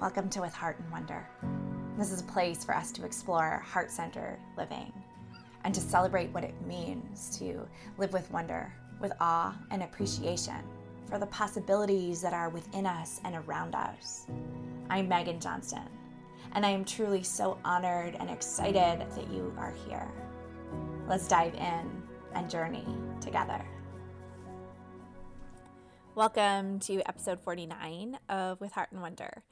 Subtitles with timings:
[0.00, 1.28] Welcome to With Heart and Wonder.
[1.98, 4.92] This is a place for us to explore heart centered living
[5.64, 7.66] and to celebrate what it means to
[7.96, 10.62] live with wonder, with awe and appreciation
[11.08, 14.28] for the possibilities that are within us and around us.
[14.88, 15.88] I'm Megan Johnston,
[16.52, 20.08] and I am truly so honored and excited that you are here.
[21.08, 22.04] Let's dive in
[22.36, 22.86] and journey
[23.20, 23.64] together.
[26.14, 29.42] Welcome to episode 49 of With Heart and Wonder.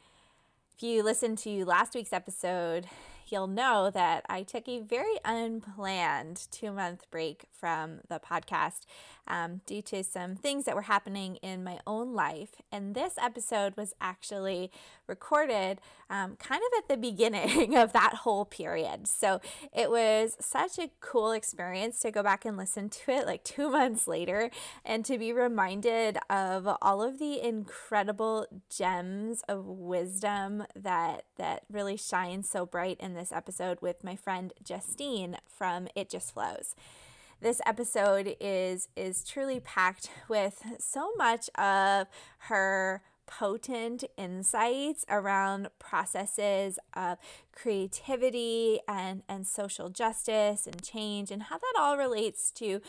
[0.77, 2.87] If you listened to last week's episode,
[3.33, 8.87] you'll know that I took a very unplanned two month break from the podcast
[9.29, 12.63] um, due to some things that were happening in my own life.
[12.71, 14.71] And this episode was actually
[15.07, 19.09] recorded um, kind of at the beginning of that whole period.
[19.09, 19.41] So
[19.75, 23.71] it was such a cool experience to go back and listen to it like two
[23.77, 24.51] months later
[24.85, 31.97] and to be reminded of all of the incredible gems of wisdom that that really
[31.97, 36.77] shine so bright in this episode with my friend Justine from It Just Flows.
[37.41, 42.07] This episode is is truly packed with so much of
[42.39, 47.19] her potent insights around processes of
[47.53, 52.81] creativity and, and social justice and change and how that all relates to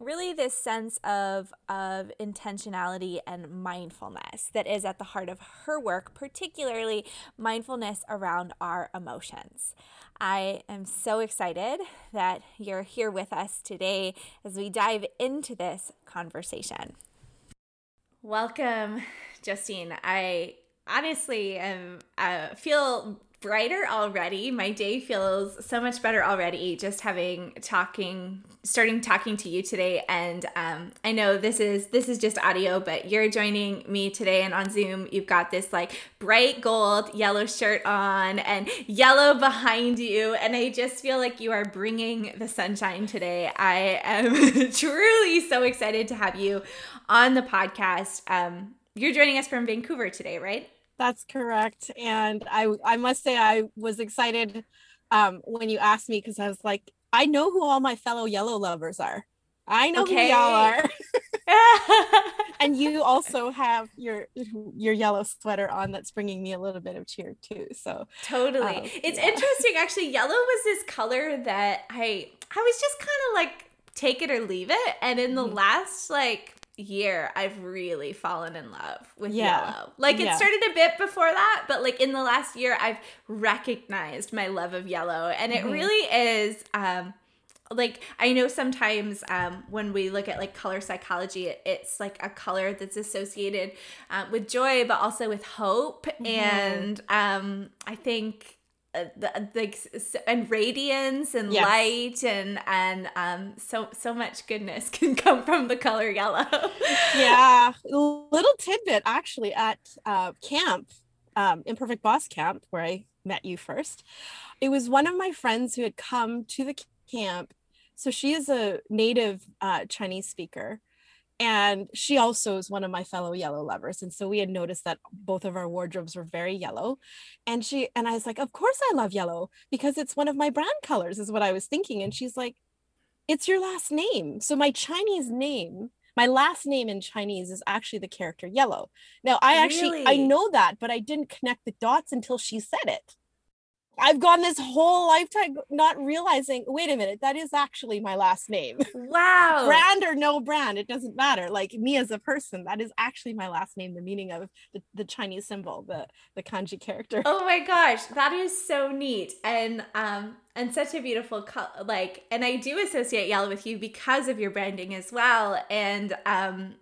[0.00, 5.78] really this sense of of intentionality and mindfulness that is at the heart of her
[5.78, 7.04] work particularly
[7.36, 9.74] mindfulness around our emotions.
[10.18, 11.80] I am so excited
[12.12, 16.94] that you're here with us today as we dive into this conversation
[18.22, 19.02] welcome
[19.42, 19.96] justine.
[20.02, 20.54] I
[20.86, 24.50] honestly am uh, feel brighter already.
[24.50, 30.04] My day feels so much better already just having talking starting talking to you today
[30.06, 34.42] and um, I know this is this is just audio but you're joining me today
[34.42, 39.98] and on Zoom you've got this like bright gold yellow shirt on and yellow behind
[39.98, 43.50] you and I just feel like you are bringing the sunshine today.
[43.56, 44.34] I am
[44.72, 46.62] truly so excited to have you
[47.08, 48.20] on the podcast.
[48.28, 50.68] Um, you're joining us from Vancouver today, right?
[51.00, 51.90] That's correct.
[51.96, 54.66] And I I must say I was excited
[55.10, 58.26] um, when you asked me because I was like, I know who all my fellow
[58.26, 59.24] yellow lovers are.
[59.66, 60.26] I know okay.
[60.26, 60.84] who y'all are.
[62.60, 64.26] and you also have your
[64.76, 68.76] your yellow sweater on that's bringing me a little bit of cheer too so totally
[68.76, 69.26] um, it's yeah.
[69.26, 74.22] interesting actually yellow was this color that i i was just kind of like take
[74.22, 75.54] it or leave it and in the mm-hmm.
[75.54, 79.72] last like year I've really fallen in love with yeah.
[79.72, 79.92] yellow.
[79.98, 80.36] Like it yeah.
[80.36, 82.98] started a bit before that, but like in the last year I've
[83.28, 85.70] recognized my love of yellow and it mm-hmm.
[85.70, 87.14] really is um
[87.72, 92.16] like I know sometimes um, when we look at like color psychology, it, it's like
[92.20, 93.72] a color that's associated
[94.10, 96.06] uh, with joy, but also with hope.
[96.06, 96.26] Mm-hmm.
[96.26, 98.58] And um, I think
[98.94, 99.78] uh, the, like
[100.26, 101.64] and radiance and yes.
[101.64, 106.46] light and and um so so much goodness can come from the color yellow.
[107.16, 107.72] Yeah.
[107.84, 110.88] Little tidbit actually at uh, camp
[111.36, 114.02] um imperfect boss camp where i met you first
[114.60, 116.76] it was one of my friends who had come to the
[117.10, 117.54] camp.
[117.94, 120.80] So she is a native uh, chinese speaker
[121.40, 124.84] and she also is one of my fellow yellow lovers and so we had noticed
[124.84, 126.98] that both of our wardrobes were very yellow.
[127.46, 130.36] And she and i was like of course i love yellow because it's one of
[130.36, 132.02] my brand colors is what i was thinking.
[132.02, 132.56] And she's like
[133.26, 134.40] it's your last name.
[134.40, 138.90] So my chinese name my last name in chinese is actually the character yellow.
[139.24, 140.06] Now i actually really?
[140.06, 143.16] i know that but i didn't connect the dots until she said it
[144.00, 148.48] I've gone this whole lifetime not realizing, wait a minute, that is actually my last
[148.48, 148.78] name.
[148.94, 149.64] Wow.
[149.66, 151.48] brand or no brand, it doesn't matter.
[151.48, 154.82] Like me as a person, that is actually my last name, the meaning of the,
[154.94, 157.22] the Chinese symbol, the, the kanji character.
[157.24, 159.32] Oh my gosh, that is so neat.
[159.44, 163.78] And um and such a beautiful color like and I do associate yellow with you
[163.78, 165.64] because of your branding as well.
[165.70, 166.74] And um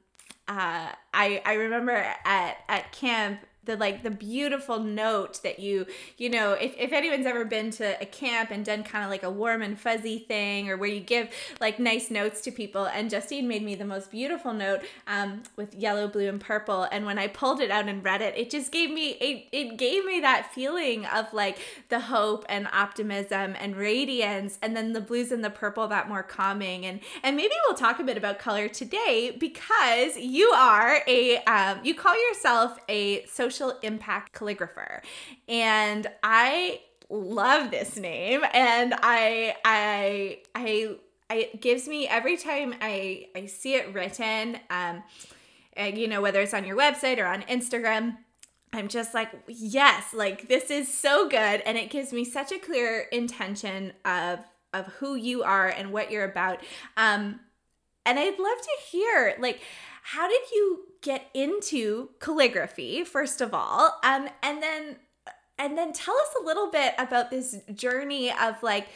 [0.46, 5.86] uh I I remember at at camp the like the beautiful note that you
[6.16, 9.22] you know if, if anyone's ever been to a camp and done kind of like
[9.22, 11.28] a warm and fuzzy thing or where you give
[11.60, 15.74] like nice notes to people and justine made me the most beautiful note um, with
[15.74, 18.72] yellow blue and purple and when i pulled it out and read it it just
[18.72, 21.58] gave me it, it gave me that feeling of like
[21.90, 26.22] the hope and optimism and radiance and then the blues and the purple that more
[26.22, 31.36] calming and and maybe we'll talk a bit about color today because you are a
[31.44, 35.00] um, you call yourself a social social impact calligrapher.
[35.48, 40.96] And I love this name and I I I
[41.30, 45.02] I, it gives me every time I I see it written um
[45.74, 48.16] and, you know, whether it's on your website or on Instagram,
[48.72, 51.62] I'm just like, yes, like this is so good.
[51.64, 54.40] And it gives me such a clear intention of
[54.74, 56.58] of who you are and what you're about.
[56.96, 57.40] Um,
[58.04, 59.60] and I'd love to hear, like,
[60.02, 63.98] how did you get into calligraphy, first of all?
[64.02, 64.96] Um, and then
[65.58, 68.88] and then tell us a little bit about this journey of like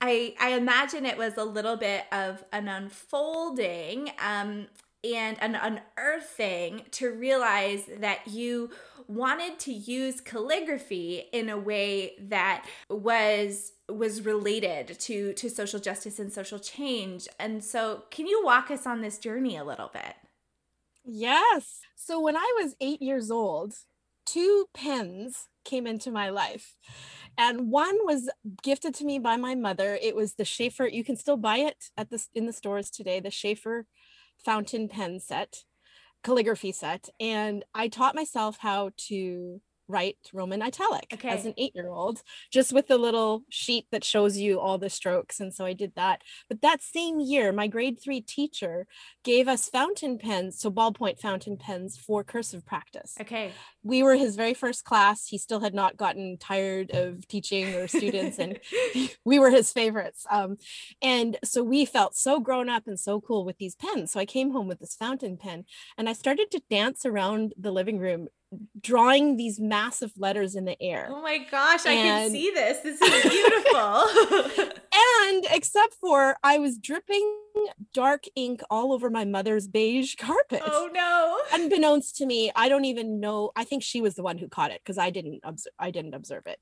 [0.00, 4.66] i i imagine it was a little bit of an unfolding um
[5.04, 8.70] and an unearthing to realize that you
[9.08, 16.18] wanted to use calligraphy in a way that was was related to to social justice
[16.18, 20.14] and social change and so can you walk us on this journey a little bit
[21.06, 21.80] yes.
[21.94, 23.74] So when i was 8 years old
[24.26, 26.74] two pens came into my life.
[27.38, 28.30] And one was
[28.62, 29.98] gifted to me by my mother.
[30.00, 30.92] It was the Sheaffer.
[30.92, 33.84] you can still buy it at the in the stores today the Sheaffer
[34.44, 35.64] fountain pen set
[36.24, 37.08] calligraphy set.
[37.20, 41.28] And i taught myself how to write Roman italic okay.
[41.28, 44.90] as an eight year old, just with the little sheet that shows you all the
[44.90, 45.40] strokes.
[45.40, 46.22] And so I did that.
[46.48, 48.86] But that same year, my grade three teacher
[49.24, 53.14] gave us fountain pens, so ballpoint fountain pens for cursive practice.
[53.20, 53.52] Okay.
[53.86, 55.28] We were his very first class.
[55.28, 58.58] He still had not gotten tired of teaching or students, and
[59.24, 60.26] we were his favorites.
[60.30, 60.58] Um,
[61.00, 64.12] and so we felt so grown up and so cool with these pens.
[64.12, 65.64] So I came home with this fountain pen
[65.96, 68.28] and I started to dance around the living room
[68.80, 71.08] drawing these massive letters in the air.
[71.10, 72.78] Oh my gosh, and, I can see this.
[72.78, 74.72] This is beautiful.
[74.96, 77.38] and except for I was dripping
[77.92, 80.62] dark ink all over my mother's beige carpet.
[80.64, 81.38] Oh no.
[81.52, 83.52] Unbeknownst to me, I don't even know.
[83.56, 86.14] I think she was the one who caught it because I didn't observe I didn't
[86.14, 86.58] observe it.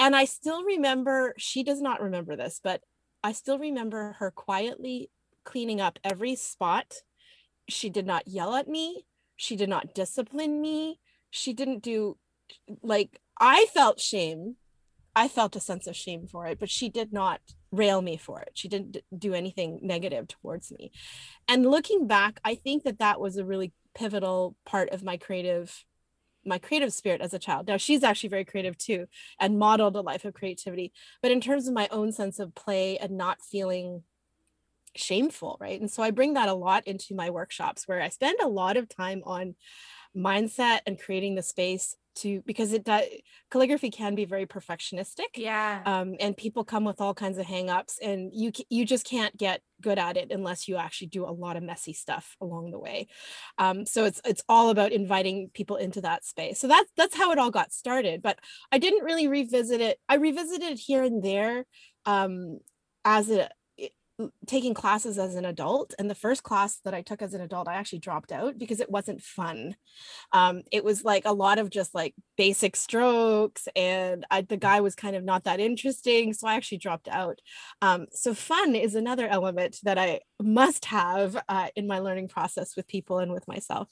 [0.00, 2.80] And I still remember, she does not remember this, but
[3.22, 5.10] I still remember her quietly
[5.44, 7.02] cleaning up every spot.
[7.68, 9.06] She did not yell at me.
[9.36, 10.98] She did not discipline me
[11.34, 12.16] she didn't do
[12.80, 14.54] like I felt shame.
[15.16, 17.40] I felt a sense of shame for it, but she did not
[17.70, 18.50] rail me for it.
[18.54, 20.90] She didn't do anything negative towards me.
[21.48, 25.84] And looking back, I think that that was a really pivotal part of my creative
[26.46, 27.66] my creative spirit as a child.
[27.66, 29.06] Now she's actually very creative too
[29.40, 32.98] and modeled a life of creativity, but in terms of my own sense of play
[32.98, 34.02] and not feeling
[34.94, 35.80] shameful, right?
[35.80, 38.76] And so I bring that a lot into my workshops where I spend a lot
[38.76, 39.54] of time on
[40.16, 43.02] mindset and creating the space to because it does
[43.50, 45.82] calligraphy can be very perfectionistic yeah.
[45.84, 49.62] um, and people come with all kinds of hangups and you you just can't get
[49.80, 53.08] good at it unless you actually do a lot of messy stuff along the way.
[53.58, 56.60] Um, so it's it's all about inviting people into that space.
[56.60, 58.38] So that's that's how it all got started but
[58.72, 61.64] i didn't really revisit it i revisited it here and there
[62.06, 62.58] um,
[63.04, 63.48] as a
[64.46, 67.66] taking classes as an adult and the first class that i took as an adult
[67.66, 69.74] i actually dropped out because it wasn't fun.
[70.32, 74.80] Um, it was like a lot of just like basic strokes and I, the guy
[74.80, 77.40] was kind of not that interesting so i actually dropped out.
[77.82, 82.76] Um, so fun is another element that i must have uh, in my learning process
[82.76, 83.88] with people and with myself.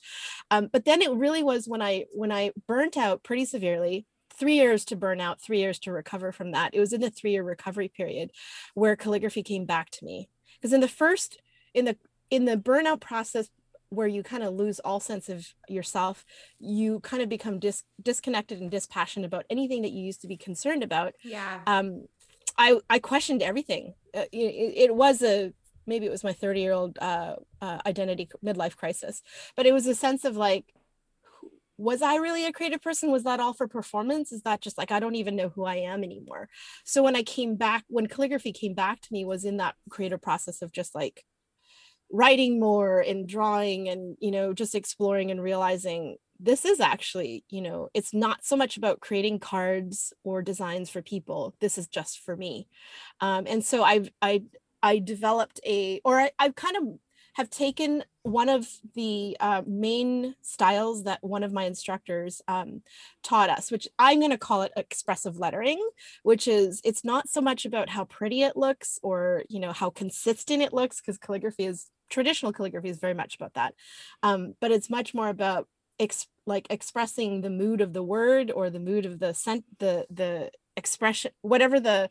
[0.51, 4.55] Um, but then it really was when i when i burnt out pretty severely three
[4.55, 6.75] years to burn out, three years to recover from that.
[6.75, 8.31] It was in the three year recovery period
[8.75, 10.29] where calligraphy came back to me.
[10.59, 11.41] Because in the first,
[11.75, 11.97] in the
[12.31, 13.49] in the burnout process
[13.91, 16.25] where you kind of lose all sense of yourself,
[16.59, 20.37] you kind of become dis- disconnected and dispassionate about anything that you used to be
[20.37, 21.13] concerned about.
[21.23, 21.61] Yeah.
[21.67, 22.07] Um,
[22.57, 23.95] I I questioned everything.
[24.15, 25.53] Uh, it, it was a
[25.87, 29.23] maybe it was my 30 year old uh, uh, identity midlife crisis,
[29.57, 30.73] but it was a sense of like
[31.83, 33.11] was I really a creative person?
[33.11, 34.31] Was that all for performance?
[34.31, 36.49] Is that just like I don't even know who I am anymore?
[36.85, 40.23] So when I came back, when calligraphy came back to me, was in that creative
[40.23, 41.25] process of just like
[42.13, 47.63] writing more and drawing and you know just exploring and realizing this is actually you
[47.63, 52.21] know it's not so much about creating cards or designs for people this is just
[52.21, 52.69] for me
[53.21, 54.43] um, and so i've i
[54.83, 56.83] i developed a or I, i've kind of
[57.35, 62.83] have taken one of the uh, main styles that one of my instructors um,
[63.23, 65.81] taught us, which I'm going to call it expressive lettering,
[66.23, 69.91] which is it's not so much about how pretty it looks or you know how
[69.91, 73.75] consistent it looks, because calligraphy is traditional calligraphy is very much about that,
[74.23, 78.69] um, but it's much more about ex- like expressing the mood of the word or
[78.69, 82.09] the mood of the sent the the expression whatever the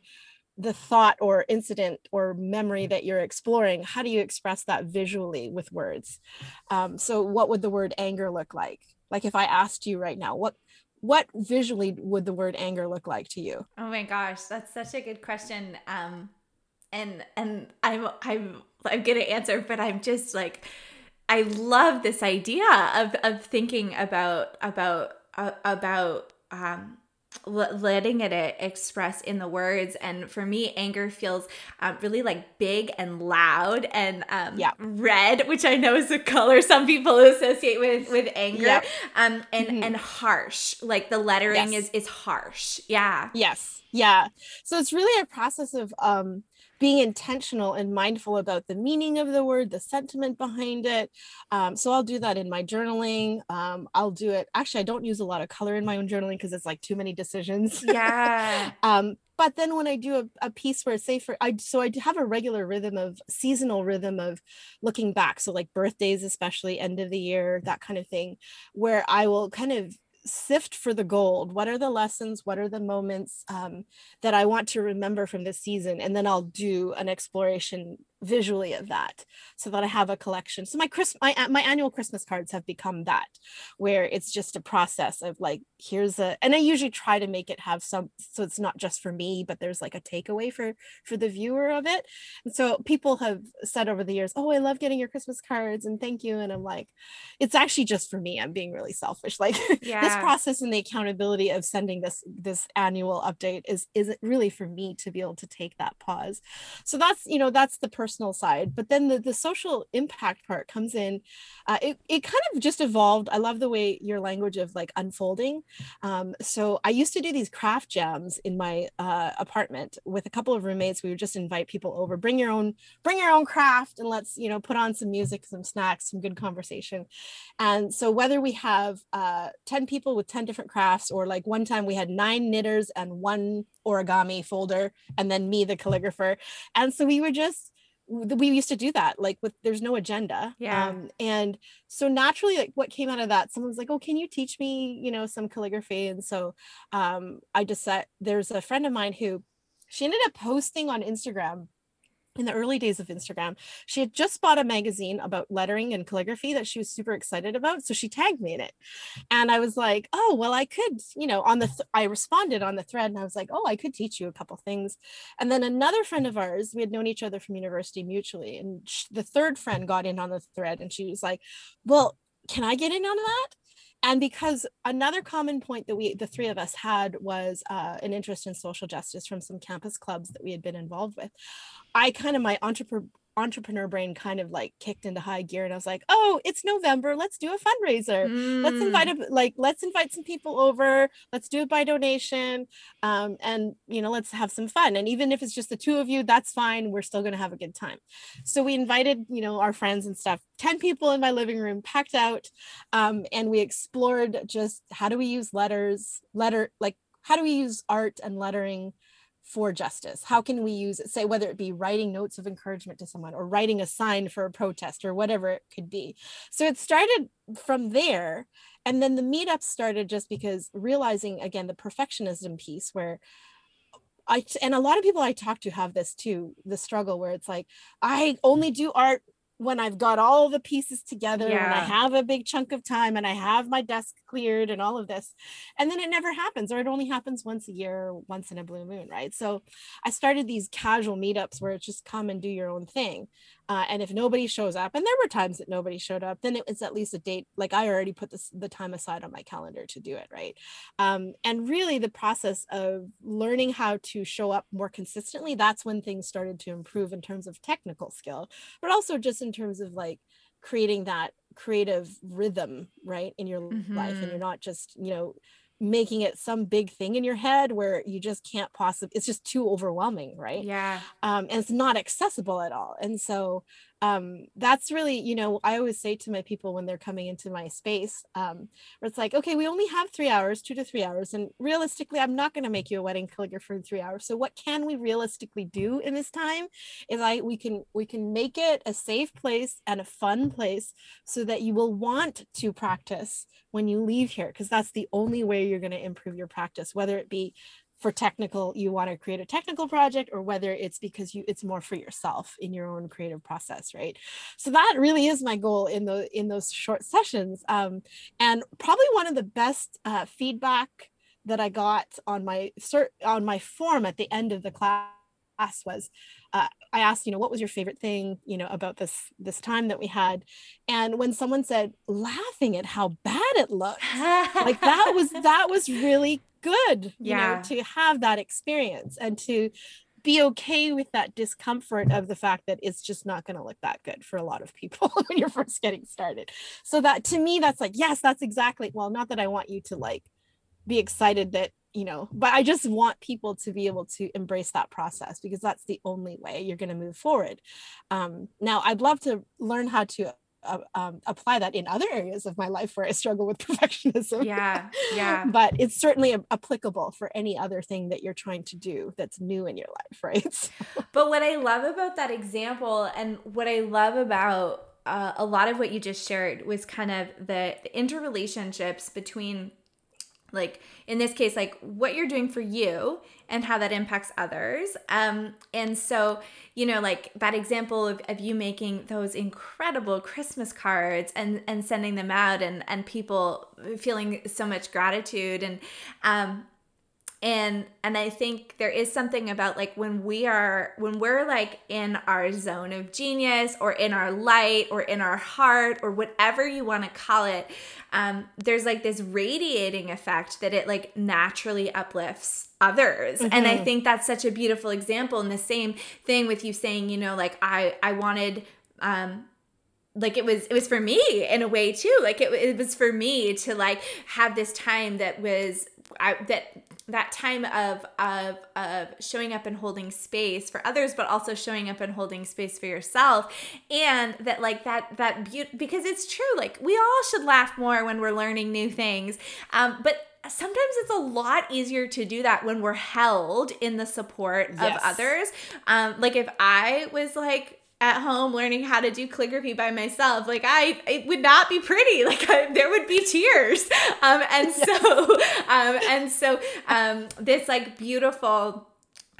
[0.57, 5.49] the thought or incident or memory that you're exploring how do you express that visually
[5.49, 6.19] with words?
[6.69, 8.79] Um, so what would the word anger look like?
[9.09, 10.55] Like if i asked you right now what
[10.99, 13.65] what visually would the word anger look like to you?
[13.77, 16.29] Oh my gosh that's such a good question um
[16.91, 20.65] and and i'm i'm i'm gonna answer but i'm just like
[21.31, 26.97] I love this idea of of thinking about about uh, about um
[27.45, 31.47] letting it express in the words and for me anger feels
[31.79, 34.71] um, really like big and loud and um, yeah.
[34.77, 38.81] red which i know is a color some people associate with with anger yeah.
[39.15, 39.83] um, and mm-hmm.
[39.83, 41.85] and harsh like the lettering yes.
[41.85, 44.27] is is harsh yeah yes yeah
[44.63, 46.43] so it's really a process of um
[46.81, 51.11] being intentional and mindful about the meaning of the word, the sentiment behind it.
[51.51, 53.39] Um, so I'll do that in my journaling.
[53.51, 54.49] Um, I'll do it.
[54.55, 56.81] Actually, I don't use a lot of color in my own journaling because it's like
[56.81, 57.83] too many decisions.
[57.87, 58.71] Yeah.
[58.83, 61.91] um, but then when I do a, a piece where say for I so I
[61.99, 64.41] have a regular rhythm of seasonal rhythm of
[64.81, 65.39] looking back.
[65.39, 68.37] So like birthdays, especially end of the year, that kind of thing,
[68.73, 71.51] where I will kind of sift for the gold.
[71.53, 72.45] What are the lessons?
[72.45, 73.85] What are the moments um,
[74.21, 76.01] that i want to remember from this season?
[76.01, 79.25] And then i'll do an exploration visually of that
[79.55, 80.65] so that I have a collection.
[80.65, 83.27] So my Chris my uh, my annual Christmas cards have become that
[83.77, 87.49] where it's just a process of like here's a and I usually try to make
[87.49, 90.73] it have some so it's not just for me but there's like a takeaway for
[91.03, 92.05] for the viewer of it.
[92.45, 95.85] And so people have said over the years, "Oh, I love getting your Christmas cards
[95.85, 96.87] and thank you." And I'm like
[97.39, 98.39] it's actually just for me.
[98.39, 99.37] I'm being really selfish.
[99.41, 100.01] Like yeah.
[100.01, 104.67] this process and the accountability of sending this this annual update is is really for
[104.67, 106.41] me to be able to take that pause.
[106.85, 110.45] So that's, you know, that's the person personal side but then the, the social impact
[110.45, 111.21] part comes in
[111.67, 113.29] uh, it, it kind of just evolved.
[113.31, 115.63] I love the way your language of like unfolding.
[116.03, 120.29] Um, so i used to do these craft jams in my uh, apartment with a
[120.29, 121.03] couple of roommates.
[121.03, 124.37] We would just invite people over bring your own bring your own craft and let's
[124.37, 127.05] you know put on some music some snacks some good conversation.
[127.59, 131.65] And so whether we have uh, 10 people with 10 different crafts or like one
[131.65, 136.37] time we had nine knitters and one origami folder and then me the calligrapher.
[136.75, 137.71] And so we were just
[138.11, 140.87] we used to do that like with there's no agenda yeah.
[140.87, 144.27] um, and so naturally like what came out of that someone's like oh can you
[144.27, 146.07] teach me you know some calligraphy?
[146.07, 146.53] And so
[146.91, 149.43] um i just said there's a friend of mine who
[149.87, 151.67] she ended up posting on instagram
[152.37, 156.07] in the early days of Instagram, she had just bought a magazine about lettering and
[156.07, 157.83] calligraphy that she was super excited about.
[157.83, 158.73] So she tagged me in it.
[159.29, 162.63] And I was like, oh, well, I could, you know, on the, th- I responded
[162.63, 164.97] on the thread and I was like, oh, I could teach you a couple things.
[165.39, 168.57] And then another friend of ours, we had known each other from university mutually.
[168.57, 171.41] And sh- the third friend got in on the thread and she was like,
[171.85, 173.47] well, can I get in on that?
[174.03, 178.13] And because another common point that we the three of us had was uh, an
[178.13, 181.31] interest in social justice from some campus clubs that we had been involved with
[181.95, 183.05] i kind of my entrepreneur
[183.37, 186.65] entrepreneur brain kind of like kicked into high gear and I was like, "Oh, it's
[186.65, 187.15] November.
[187.15, 188.27] Let's do a fundraiser.
[188.27, 188.63] Mm.
[188.63, 191.09] Let's invite a, like let's invite some people over.
[191.31, 192.67] Let's do it by donation.
[193.03, 194.95] Um, and you know, let's have some fun.
[194.95, 196.91] And even if it's just the two of you, that's fine.
[196.91, 197.97] We're still going to have a good time."
[198.43, 200.41] So we invited, you know, our friends and stuff.
[200.57, 202.47] 10 people in my living room packed out
[202.93, 207.51] um, and we explored just how do we use letters, letter like how do we
[207.51, 208.93] use art and lettering
[209.43, 210.23] for justice?
[210.23, 213.47] How can we use say, whether it be writing notes of encouragement to someone or
[213.47, 216.15] writing a sign for a protest or whatever it could be?
[216.51, 217.29] So it started
[217.61, 218.47] from there.
[218.85, 223.19] And then the meetups started just because realizing, again, the perfectionism piece where
[224.27, 227.31] I, and a lot of people I talk to have this too, the struggle where
[227.31, 227.67] it's like,
[228.01, 229.23] I only do art
[229.61, 231.65] when I've got all the pieces together yeah.
[231.65, 234.81] and I have a big chunk of time and I have my desk cleared and
[234.81, 235.35] all of this.
[235.77, 238.63] And then it never happens, or it only happens once a year, once in a
[238.63, 239.31] blue moon, right?
[239.35, 239.61] So
[240.03, 243.27] I started these casual meetups where it's just come and do your own thing.
[243.69, 246.55] Uh, and if nobody shows up, and there were times that nobody showed up, then
[246.55, 247.47] it was at least a date.
[247.55, 250.57] Like I already put this, the time aside on my calendar to do it, right?
[250.99, 256.01] Um, and really, the process of learning how to show up more consistently, that's when
[256.01, 258.49] things started to improve in terms of technical skill,
[258.81, 260.19] but also just in terms of like
[260.61, 263.95] creating that creative rhythm, right, in your mm-hmm.
[263.95, 264.17] life.
[264.21, 265.35] And you're not just, you know,
[265.81, 269.43] making it some big thing in your head where you just can't possibly it's just
[269.43, 270.63] too overwhelming right?
[270.63, 271.01] Yeah.
[271.23, 272.95] Um and it's not accessible at all.
[273.01, 273.63] And so
[274.01, 277.51] um, that's really, you know, I always say to my people when they're coming into
[277.51, 278.67] my space, um,
[278.99, 281.35] where it's like, okay, we only have three hours, two to three hours.
[281.35, 284.25] And realistically, I'm not going to make you a wedding calligrapher in three hours.
[284.25, 286.65] So what can we realistically do in this time
[287.09, 290.93] is I, we can, we can make it a safe place and a fun place
[291.25, 294.51] so that you will want to practice when you leave here.
[294.51, 297.53] Cause that's the only way you're going to improve your practice, whether it be
[298.01, 301.63] for technical you want to create a technical project or whether it's because you it's
[301.63, 304.17] more for yourself in your own creative process right?
[304.57, 308.01] So that really is my goal in the in those short sessions um,
[308.39, 310.89] and probably one of the best uh, feedback
[311.45, 315.07] that i got on my cert on my form at the end of the class
[315.85, 316.09] was,
[316.53, 319.61] uh, I asked, you know, what was your favorite thing, you know, about this this
[319.61, 320.43] time that we had,
[320.87, 324.03] and when someone said laughing at how bad it looked,
[324.55, 327.55] like that was that was really good, you yeah.
[327.55, 329.71] know, to have that experience and to
[330.23, 333.77] be okay with that discomfort of the fact that it's just not going to look
[333.81, 336.49] that good for a lot of people when you're first getting started.
[336.83, 339.81] So that to me, that's like, yes, that's exactly, well, not that I want you
[339.85, 340.23] to like
[340.85, 344.71] be excited that, you know, but I just want people to be able to embrace
[344.71, 347.61] that process because that's the only way you're going to move forward.
[348.09, 352.45] Um, now, I'd love to learn how to uh, um, apply that in other areas
[352.45, 354.45] of my life where I struggle with perfectionism.
[354.45, 355.45] Yeah, yeah.
[355.45, 359.67] but it's certainly applicable for any other thing that you're trying to do that's new
[359.67, 360.53] in your life, right?
[360.53, 360.69] So.
[361.11, 365.67] But what I love about that example and what I love about uh, a lot
[365.67, 369.71] of what you just shared was kind of the, the interrelationships between
[370.53, 373.19] like in this case like what you're doing for you
[373.51, 374.97] and how that impacts others.
[375.09, 376.39] Um and so
[376.75, 381.83] you know like that example of, of you making those incredible christmas cards and and
[381.83, 383.67] sending them out and and people
[383.97, 385.79] feeling so much gratitude and
[386.23, 386.65] um
[387.41, 391.79] and and i think there is something about like when we are when we're like
[391.89, 396.67] in our zone of genius or in our light or in our heart or whatever
[396.67, 397.69] you want to call it
[398.13, 403.53] um there's like this radiating effect that it like naturally uplifts others mm-hmm.
[403.53, 403.83] and i mm-hmm.
[403.83, 405.95] think that's such a beautiful example and the same
[406.25, 408.63] thing with you saying you know like i i wanted
[408.99, 409.45] um
[410.15, 412.93] like it was it was for me in a way too like it, it was
[412.95, 415.87] for me to like have this time that was
[416.19, 421.27] I, that that time of of of showing up and holding space for others but
[421.27, 423.53] also showing up and holding space for yourself.
[423.89, 428.03] And that like that that beauty because it's true like we all should laugh more
[428.05, 429.37] when we're learning new things.
[429.71, 434.05] Um but sometimes it's a lot easier to do that when we're held in the
[434.05, 434.95] support yes.
[434.95, 435.51] of others.
[435.87, 440.47] Um like if i was like at home learning how to do calligraphy by myself
[440.47, 442.25] like i it would not be pretty.
[442.31, 443.89] Like I, there would be tears.
[444.21, 445.33] Um and so
[445.67, 448.87] um and so um this like beautiful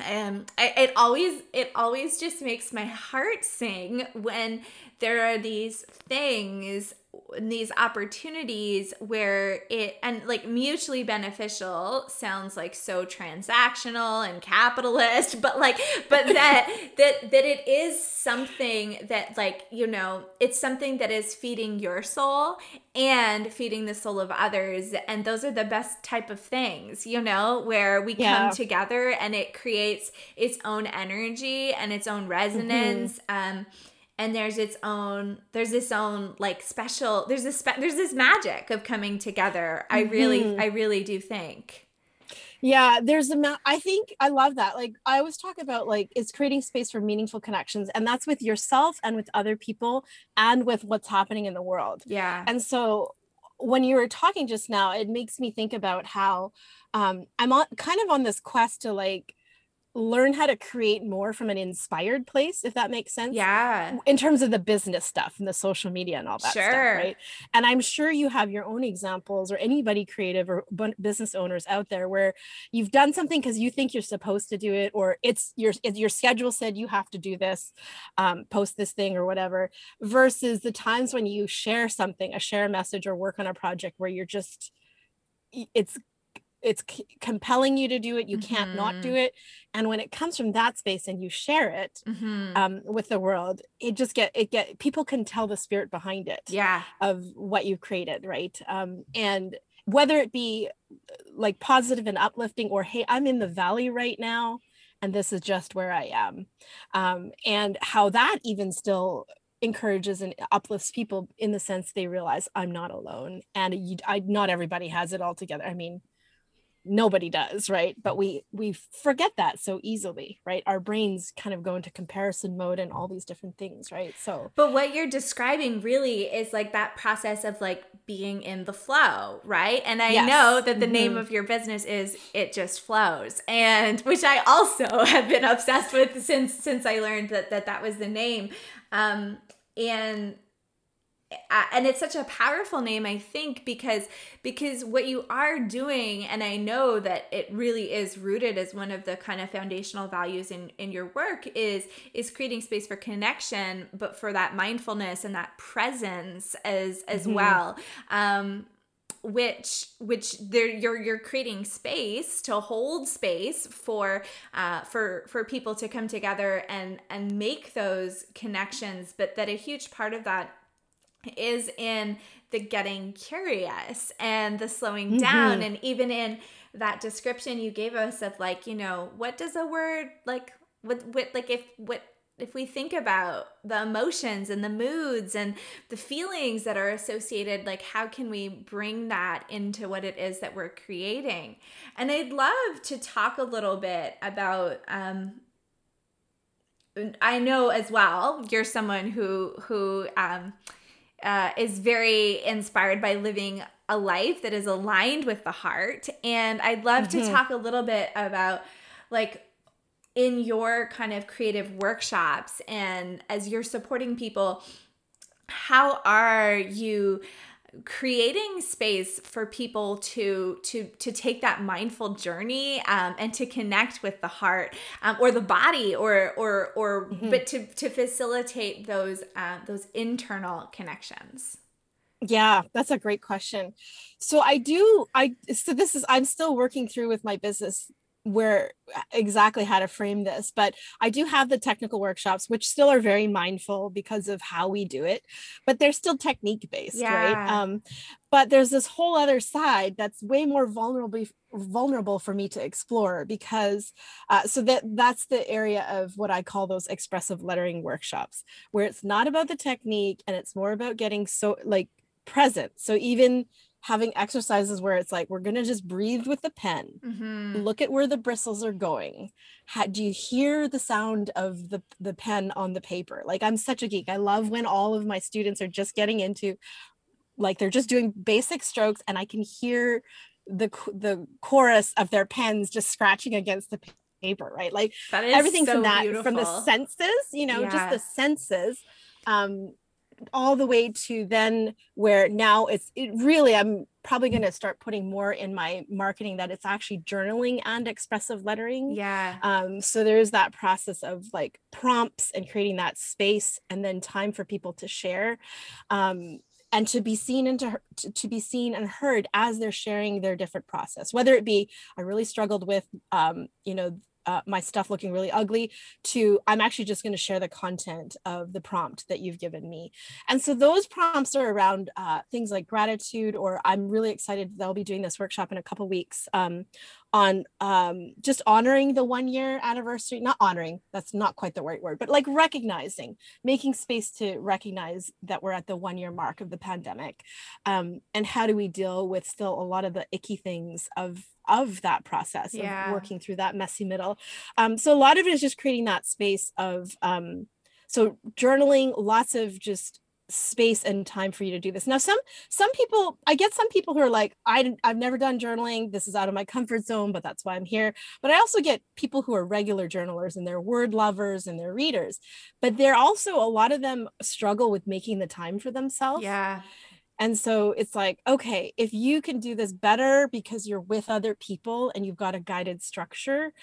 [0.10, 4.62] um it, it always it always just makes my heart sing when
[5.00, 6.94] there are these things
[7.40, 15.60] these opportunities where it and like mutually beneficial sounds like so transactional and capitalist but
[15.60, 15.78] like
[16.10, 21.34] but that that that it is something that like you know it's something that is
[21.34, 22.58] feeding your soul
[22.96, 27.22] and feeding the soul of others and those are the best type of things you
[27.22, 28.38] know where we yeah.
[28.38, 33.60] come together and it creates its own energy and its own resonance mm-hmm.
[33.60, 33.66] um
[34.22, 38.70] and there's its own there's this own like special there's this spe- there's this magic
[38.70, 40.62] of coming together i really mm-hmm.
[40.62, 41.88] i really do think.
[42.62, 46.10] Yeah there's a ma- i think i love that like i always talk about like
[46.16, 50.06] it's creating space for meaningful connections and that's with yourself and with other people
[50.38, 52.04] and with what's happening in the world.
[52.06, 52.44] Yeah.
[52.46, 53.16] And so
[53.58, 56.52] when you were talking just now it makes me think about how
[56.94, 59.36] um i'm on kind of on this quest to like
[59.94, 64.16] learn how to create more from an inspired place if that makes sense yeah in
[64.16, 66.64] terms of the business stuff and the social media and all that sure.
[66.64, 67.18] stuff right
[67.54, 70.64] and i'm sure you have your own examples or anybody creative or
[71.02, 72.34] business owners out there where
[72.72, 76.10] you've done something because you think you're supposed to do it or it's your your
[76.10, 77.74] schedule said you have to do this
[78.18, 79.70] um, post this thing or whatever
[80.02, 83.96] versus the times when you share something a share message or work on a project
[83.98, 84.72] where you're just
[85.74, 85.98] it's
[86.62, 88.56] it's c- compelling you to do it you mm-hmm.
[88.56, 89.18] can't not do mm-hmm.
[89.18, 89.34] it
[89.74, 92.56] and when it comes from that space and you share it mm-hmm.
[92.56, 96.28] um, with the world it just get it get people can tell the spirit behind
[96.28, 100.70] it yeah of what you've created right um, and whether it be
[101.34, 104.60] like positive and uplifting or hey i'm in the valley right now
[105.02, 106.46] and this is just where i am
[106.94, 109.26] um, and how that even still
[109.64, 114.20] encourages and uplifts people in the sense they realize i'm not alone and you, I,
[114.26, 116.02] not everybody has it all together i mean
[116.86, 117.96] nobody does right?
[118.02, 120.64] But we we forget that so easily right?
[120.66, 124.14] Our brains kind of go into comparison mode and all these different things right?
[124.20, 128.74] So but what you're describing really is like that process of like being in the
[128.74, 129.82] flow right?
[129.86, 130.28] And i yes.
[130.28, 130.94] know that the mm-hmm.
[130.94, 135.94] name of your business is it just flows and which i also have been obsessed
[135.94, 138.50] with since since i learned that that, that was the name.
[138.92, 139.38] Um
[139.78, 140.36] and
[141.72, 144.08] and it's such a powerful name i think because
[144.44, 148.92] because what you are doing and i know that it really is rooted as one
[148.92, 152.96] of the kind of foundational values in in your work is is creating space for
[152.96, 157.34] connection but for that mindfulness and that presence as as mm-hmm.
[157.34, 157.78] well
[158.10, 158.66] um
[159.24, 165.76] which which there you're you're creating space to hold space for uh, for for people
[165.76, 170.56] to come together and and make those connections but that a huge part of that
[171.38, 172.18] is in
[172.52, 175.20] the getting curious and the slowing mm-hmm.
[175.20, 176.38] down and even in
[176.74, 181.06] that description you gave us of like you know what does a word like what
[181.08, 182.04] what like if what
[182.42, 185.54] if we think about the emotions and the moods and
[185.90, 190.40] the feelings that are associated, like how can we bring that into what it is
[190.40, 191.58] that we're creating?
[191.96, 194.80] And I'd love to talk a little bit about.
[194.88, 195.34] Um,
[197.22, 200.54] I know as well you're someone who who um,
[201.24, 206.62] uh, is very inspired by living a life that is aligned with the heart, and
[206.62, 207.20] I'd love mm-hmm.
[207.20, 208.62] to talk a little bit about
[209.10, 209.46] like
[210.16, 214.64] in your kind of creative workshops and as you're supporting people,
[215.48, 217.22] how are you
[217.86, 224.04] creating space for people to to to take that mindful journey um, and to connect
[224.04, 227.30] with the heart um, or the body or or or mm-hmm.
[227.30, 231.58] but to to facilitate those uh, those internal connections
[232.20, 233.74] yeah that's a great question
[234.20, 237.90] so i do i so this is i'm still working through with my business
[238.24, 238.72] where
[239.12, 243.00] exactly how to frame this but i do have the technical workshops which still are
[243.00, 245.26] very mindful because of how we do it
[245.66, 247.14] but they're still technique based yeah.
[247.14, 247.82] right um
[248.30, 253.26] but there's this whole other side that's way more vulnerable vulnerable for me to explore
[253.26, 253.92] because
[254.30, 258.86] uh, so that that's the area of what i call those expressive lettering workshops where
[258.86, 261.90] it's not about the technique and it's more about getting so like
[262.26, 263.46] present so even
[263.82, 267.58] having exercises where it's like we're going to just breathe with the pen mm-hmm.
[267.58, 269.32] look at where the bristles are going
[269.66, 273.58] How, do you hear the sound of the the pen on the paper like i'm
[273.58, 276.56] such a geek i love when all of my students are just getting into
[277.38, 280.04] like they're just doing basic strokes and i can hear
[280.48, 283.80] the the chorus of their pens just scratching against the
[284.22, 286.24] paper right like everything so from that beautiful.
[286.24, 287.72] from the senses you know yeah.
[287.72, 288.80] just the senses
[289.26, 289.74] um
[290.34, 294.80] all the way to then where now it's it really i'm probably going to start
[294.80, 298.92] putting more in my marketing that it's actually journaling and expressive lettering.
[298.92, 299.38] Yeah.
[299.44, 304.32] Um so there's that process of like prompts and creating that space and then time
[304.32, 305.38] for people to share
[305.90, 306.40] um
[306.74, 310.22] and to be seen and to, to, to, be seen and heard as they're sharing
[310.22, 314.60] their different process whether it be i really struggled with um, you know uh, my
[314.60, 315.72] stuff looking really ugly
[316.04, 319.70] to i'm actually just going to share the content of the prompt that you've given
[319.70, 319.92] me.
[320.30, 324.66] And so those prompts are around uh, things like gratitude or i'm really excited that
[324.66, 326.28] i'll be doing this workshop in a couple weeks.
[326.34, 326.66] Um,
[327.14, 331.82] on um, just honoring the one year anniversary not honoring that's not quite the right
[331.82, 336.42] word but like recognizing making space to recognize that we're at the one year mark
[336.42, 337.22] of the pandemic
[337.66, 341.24] um, and how do we deal with still a lot of the icky things of
[341.48, 342.88] of that process yeah.
[342.88, 344.18] of working through that messy middle
[344.58, 347.48] um, so a lot of it is just creating that space of um,
[347.88, 350.00] so journaling lots of just
[350.32, 351.88] space and time for you to do this.
[351.88, 352.18] Now some
[352.50, 355.92] some people i get some people who are like I, i've never done journaling.
[355.92, 357.94] This is out of my comfort zone but that's why i'm here.
[358.22, 361.74] But i also get people who are regular journalers and they're word lovers and they're
[361.74, 362.20] readers
[362.62, 366.24] but they're also a lot of them struggle with making the time for themselves.
[366.24, 366.62] Yeah.
[367.22, 371.36] And so it's like, okay, if you can do this better because you're with other
[371.36, 373.54] people and you've got a guided structure,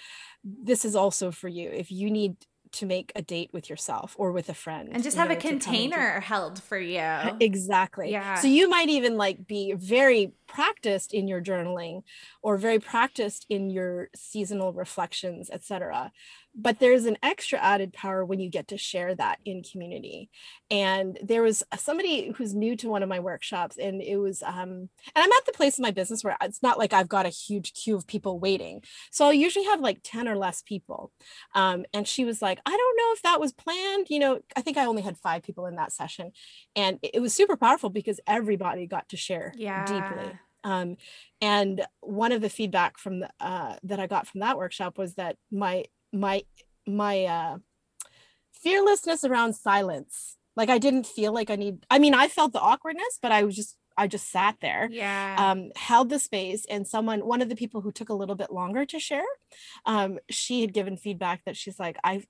[0.45, 1.69] this is also for you.
[1.69, 2.37] If you need
[2.71, 5.37] to make a date with yourself or with a friend and just have know, a
[5.37, 7.01] container held for you.
[7.39, 8.11] Exactly.
[8.11, 8.35] Yeah.
[8.35, 12.03] so you might even like be very practiced in your journaling
[12.41, 16.11] or very practiced in your seasonal reflections etc
[16.55, 20.29] but there's an extra added power when you get to share that in community.
[20.69, 24.89] And there was somebody who's new to one of my workshops and it was um
[25.15, 27.29] and i'm at the place in my business where it's not like i've got a
[27.29, 28.81] huge queue of people waiting.
[29.11, 31.11] So i'll usually have like 10 or less people.
[31.55, 34.07] Um and she was like i don't know if that was planned.
[34.09, 36.31] You know i think i only had five people in that session.
[36.75, 39.85] And it was super powerful because everybody got to share yeah.
[39.85, 40.97] deeply um,
[41.41, 45.15] and one of the feedback from the, uh, that I got from that workshop was
[45.15, 46.43] that my my
[46.87, 47.57] my uh,
[48.51, 51.85] fearlessness around silence, like I didn't feel like I need.
[51.89, 55.35] I mean, I felt the awkwardness, but I was just I just sat there, yeah,
[55.37, 58.51] um, held the space, and someone, one of the people who took a little bit
[58.51, 59.25] longer to share,
[59.85, 62.23] um, she had given feedback that she's like, I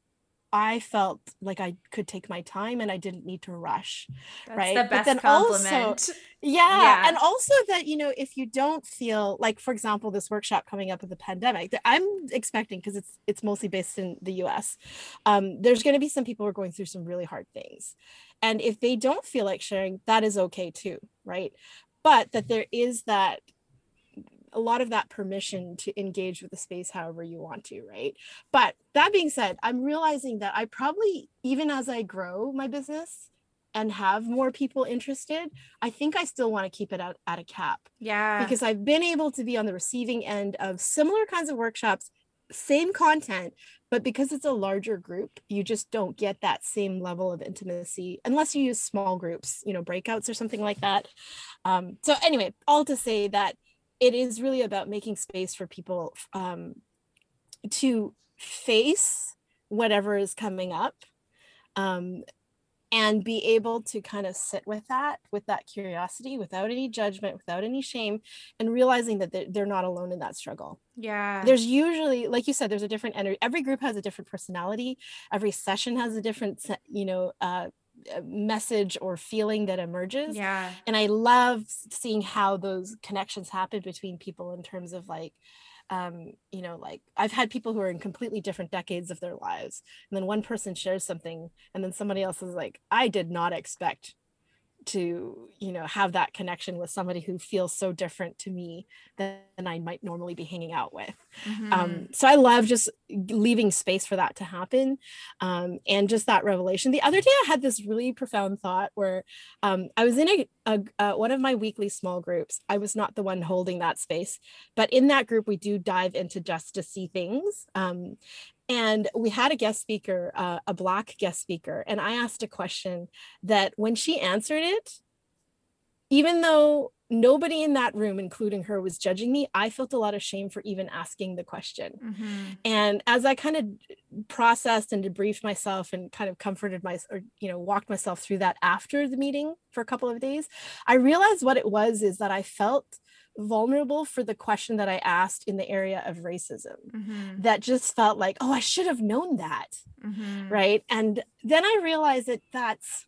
[0.52, 4.08] I felt like I could take my time and I didn't need to rush.
[4.48, 4.76] That's right.
[4.76, 5.86] The best but then compliment.
[5.86, 7.08] Also, yeah, yeah.
[7.08, 10.92] And also that, you know, if you don't feel like, for example, this workshop coming
[10.92, 14.78] up with the pandemic, that I'm expecting because it's it's mostly based in the US.
[15.26, 17.96] Um, there's gonna be some people who are going through some really hard things.
[18.42, 21.54] And if they don't feel like sharing, that is okay too, right?
[22.04, 23.42] but that there is that
[24.54, 28.16] a lot of that permission to engage with the space however you want to right?
[28.52, 33.30] But that being said i'm realizing that i probably even as i grow my business
[33.74, 35.50] and have more people interested
[35.82, 37.80] i think i still want to keep it at, at a cap.
[38.00, 38.44] Yeah.
[38.44, 42.12] Because i've been able to be on the receiving end of similar kinds of workshops
[42.52, 43.54] same content
[43.92, 48.20] but because it's a larger group you just don't get that same level of intimacy
[48.26, 51.08] unless you use small groups you know breakouts or something like that.
[51.64, 53.56] Um, so anyway all to say that
[54.00, 56.76] it is really about making space for people um,
[57.70, 59.36] to face
[59.68, 60.96] whatever is coming up
[61.76, 62.24] um,
[62.92, 67.38] and be able to kind of sit with that with that curiosity without any judgment
[67.38, 68.20] without any shame
[68.60, 70.80] and realizing that they're, they're not alone in that struggle.
[70.96, 71.44] Yeah.
[71.46, 74.98] There's usually like you said there's a different energy every group has a different personality.
[75.32, 77.68] Every session has a different you know uh,
[78.24, 80.72] message or feeling that emerges yeah.
[80.88, 85.34] and i love seeing how those connections happen between people in terms of like
[85.90, 89.36] um, you know, like I've had people who are in completely different decades of their
[89.36, 93.32] lives, and then one person shares something, and then somebody else is like, I did
[93.32, 94.16] not expect
[94.90, 99.38] to you know have that connection with somebody who feels so different to me than
[99.66, 101.14] i might normally be hanging out with.
[101.46, 101.74] Mm-hmm.
[101.74, 104.98] um, so i love just leaving space for that to happen
[105.42, 106.92] um, and just that revelation.
[106.92, 109.24] The other day i had this really profound thought where
[109.62, 112.62] um, i was in a, a uh, one of my weekly small groups.
[112.68, 114.40] I was not the one holding that space
[114.76, 118.18] but in that group we do dive into just to see things um,
[118.70, 122.48] and we had a guest speaker uh, a black guest speaker and i asked a
[122.48, 123.08] question
[123.44, 125.00] that when she answered it
[126.12, 130.14] even though nobody in that room including her was judging me i felt a lot
[130.14, 132.52] of shame for even asking the question mm-hmm.
[132.64, 133.66] and as i kind of
[134.28, 138.38] processed and debriefed myself and kind of comforted myself or you know walked myself through
[138.38, 140.48] that after the meeting for a couple of days
[140.86, 142.86] i realized what it was is that i felt
[143.40, 147.42] vulnerable for the question that I asked in the area of racism mm-hmm.
[147.42, 149.78] that just felt like, oh, I should have known that.
[150.06, 150.50] Mm-hmm.
[150.50, 150.84] Right.
[150.90, 153.06] And then I realized that that's,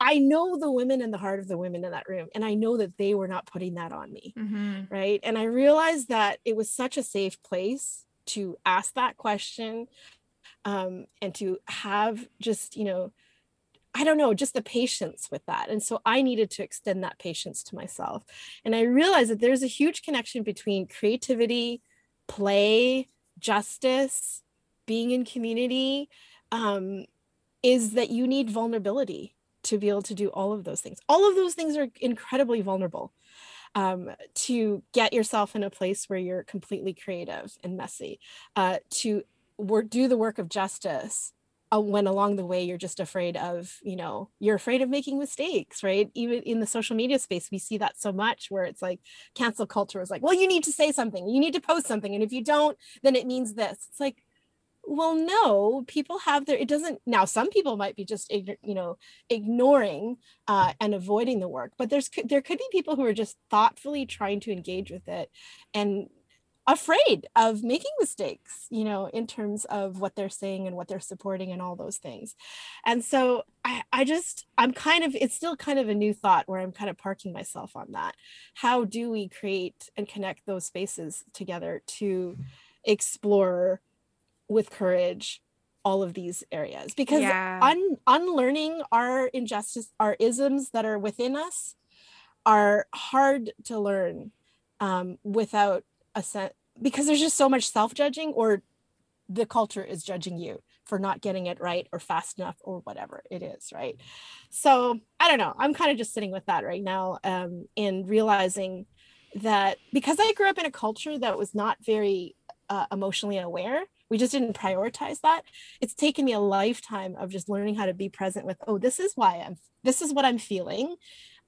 [0.00, 2.54] I know the women in the heart of the women in that room, and I
[2.54, 4.34] know that they were not putting that on me.
[4.36, 4.82] Mm-hmm.
[4.90, 5.20] Right.
[5.22, 9.86] And I realized that it was such a safe place to ask that question
[10.64, 13.12] um, and to have just, you know,
[13.94, 15.70] I don't know, just the patience with that.
[15.70, 18.24] And so I needed to extend that patience to myself.
[18.64, 21.80] And I realized that there's a huge connection between creativity,
[22.26, 24.42] play, justice,
[24.86, 26.08] being in community,
[26.50, 27.04] um,
[27.62, 30.98] is that you need vulnerability to be able to do all of those things.
[31.08, 33.12] All of those things are incredibly vulnerable.
[33.76, 38.20] Um, to get yourself in a place where you're completely creative and messy,
[38.54, 39.24] uh, to
[39.58, 41.32] work, do the work of justice
[41.80, 45.82] when along the way you're just afraid of you know you're afraid of making mistakes
[45.82, 46.10] right?
[46.14, 49.00] Even in the social media space we see that so much where it's like
[49.34, 51.28] cancel culture is like well you need to say something.
[51.28, 52.14] You need to post something.
[52.14, 53.86] And if you don't then it means this.
[53.88, 54.22] It's like
[54.86, 58.98] well no people have their it doesn't now some people might be just you know
[59.30, 60.16] ignoring
[60.48, 64.06] uh, and avoiding the work but there's there could be people who are just thoughtfully
[64.06, 65.30] trying to engage with it
[65.72, 66.08] and
[66.66, 71.00] afraid of making mistakes, you know, in terms of what they're saying and what they're
[71.00, 72.34] supporting and all those things.
[72.86, 76.48] And so I, I just, I'm kind of, it's still kind of a new thought
[76.48, 78.14] where I'm kind of parking myself on that.
[78.54, 82.38] How do we create and connect those spaces together to
[82.84, 83.80] explore
[84.48, 85.42] with courage
[85.84, 86.94] all of these areas?
[86.94, 87.58] Because yeah.
[87.60, 91.74] un, unlearning our injustice, our isms that are within us
[92.46, 94.30] are hard to learn
[94.80, 98.62] um, without a sense because there's just so much self-judging or
[99.28, 103.22] the culture is judging you for not getting it right or fast enough or whatever
[103.30, 103.96] it is right?
[104.50, 105.54] So i don't know.
[105.58, 108.86] I'm kind of just sitting with that right now um, and realizing
[109.36, 112.36] that because i grew up in a culture that was not very
[112.70, 115.42] uh, emotionally aware we just didn't prioritize that.
[115.80, 119.00] It's taken me a lifetime of just learning how to be present with oh this
[119.00, 120.96] is why i'm this is what i'm feeling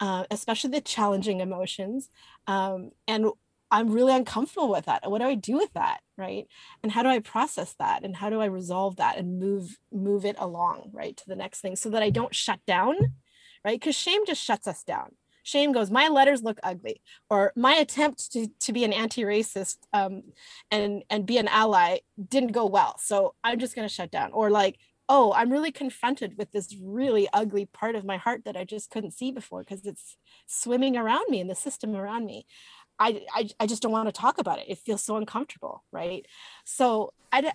[0.01, 2.11] uh, especially the challenging emotions
[2.47, 3.27] um, and
[3.71, 5.11] I'm really uncomfortable with that.
[5.11, 6.01] What do I do with that?
[6.17, 6.47] Right.
[6.83, 8.05] And how do I process that?
[8.05, 11.61] And how do I resolve that and move move it along, right, to the next
[11.61, 12.97] thing so that I don't shut down,
[13.65, 13.79] right?
[13.79, 15.11] Because shame just shuts us down.
[15.43, 17.01] Shame goes, my letters look ugly,
[17.31, 20.25] or my attempt to, to be an anti-racist um,
[20.73, 21.99] and and be an ally
[22.29, 22.97] didn't go well.
[22.99, 24.33] So I'm just gonna shut down.
[24.33, 24.77] Or like,
[25.09, 28.91] oh, I'm really confronted with this really ugly part of my heart that I just
[28.91, 32.47] couldn't see before because it's swimming around me in the system around me.
[32.99, 34.67] I, I, I just don't want to talk about it.
[34.69, 36.27] It feels so uncomfortable, right?
[36.65, 37.53] So I,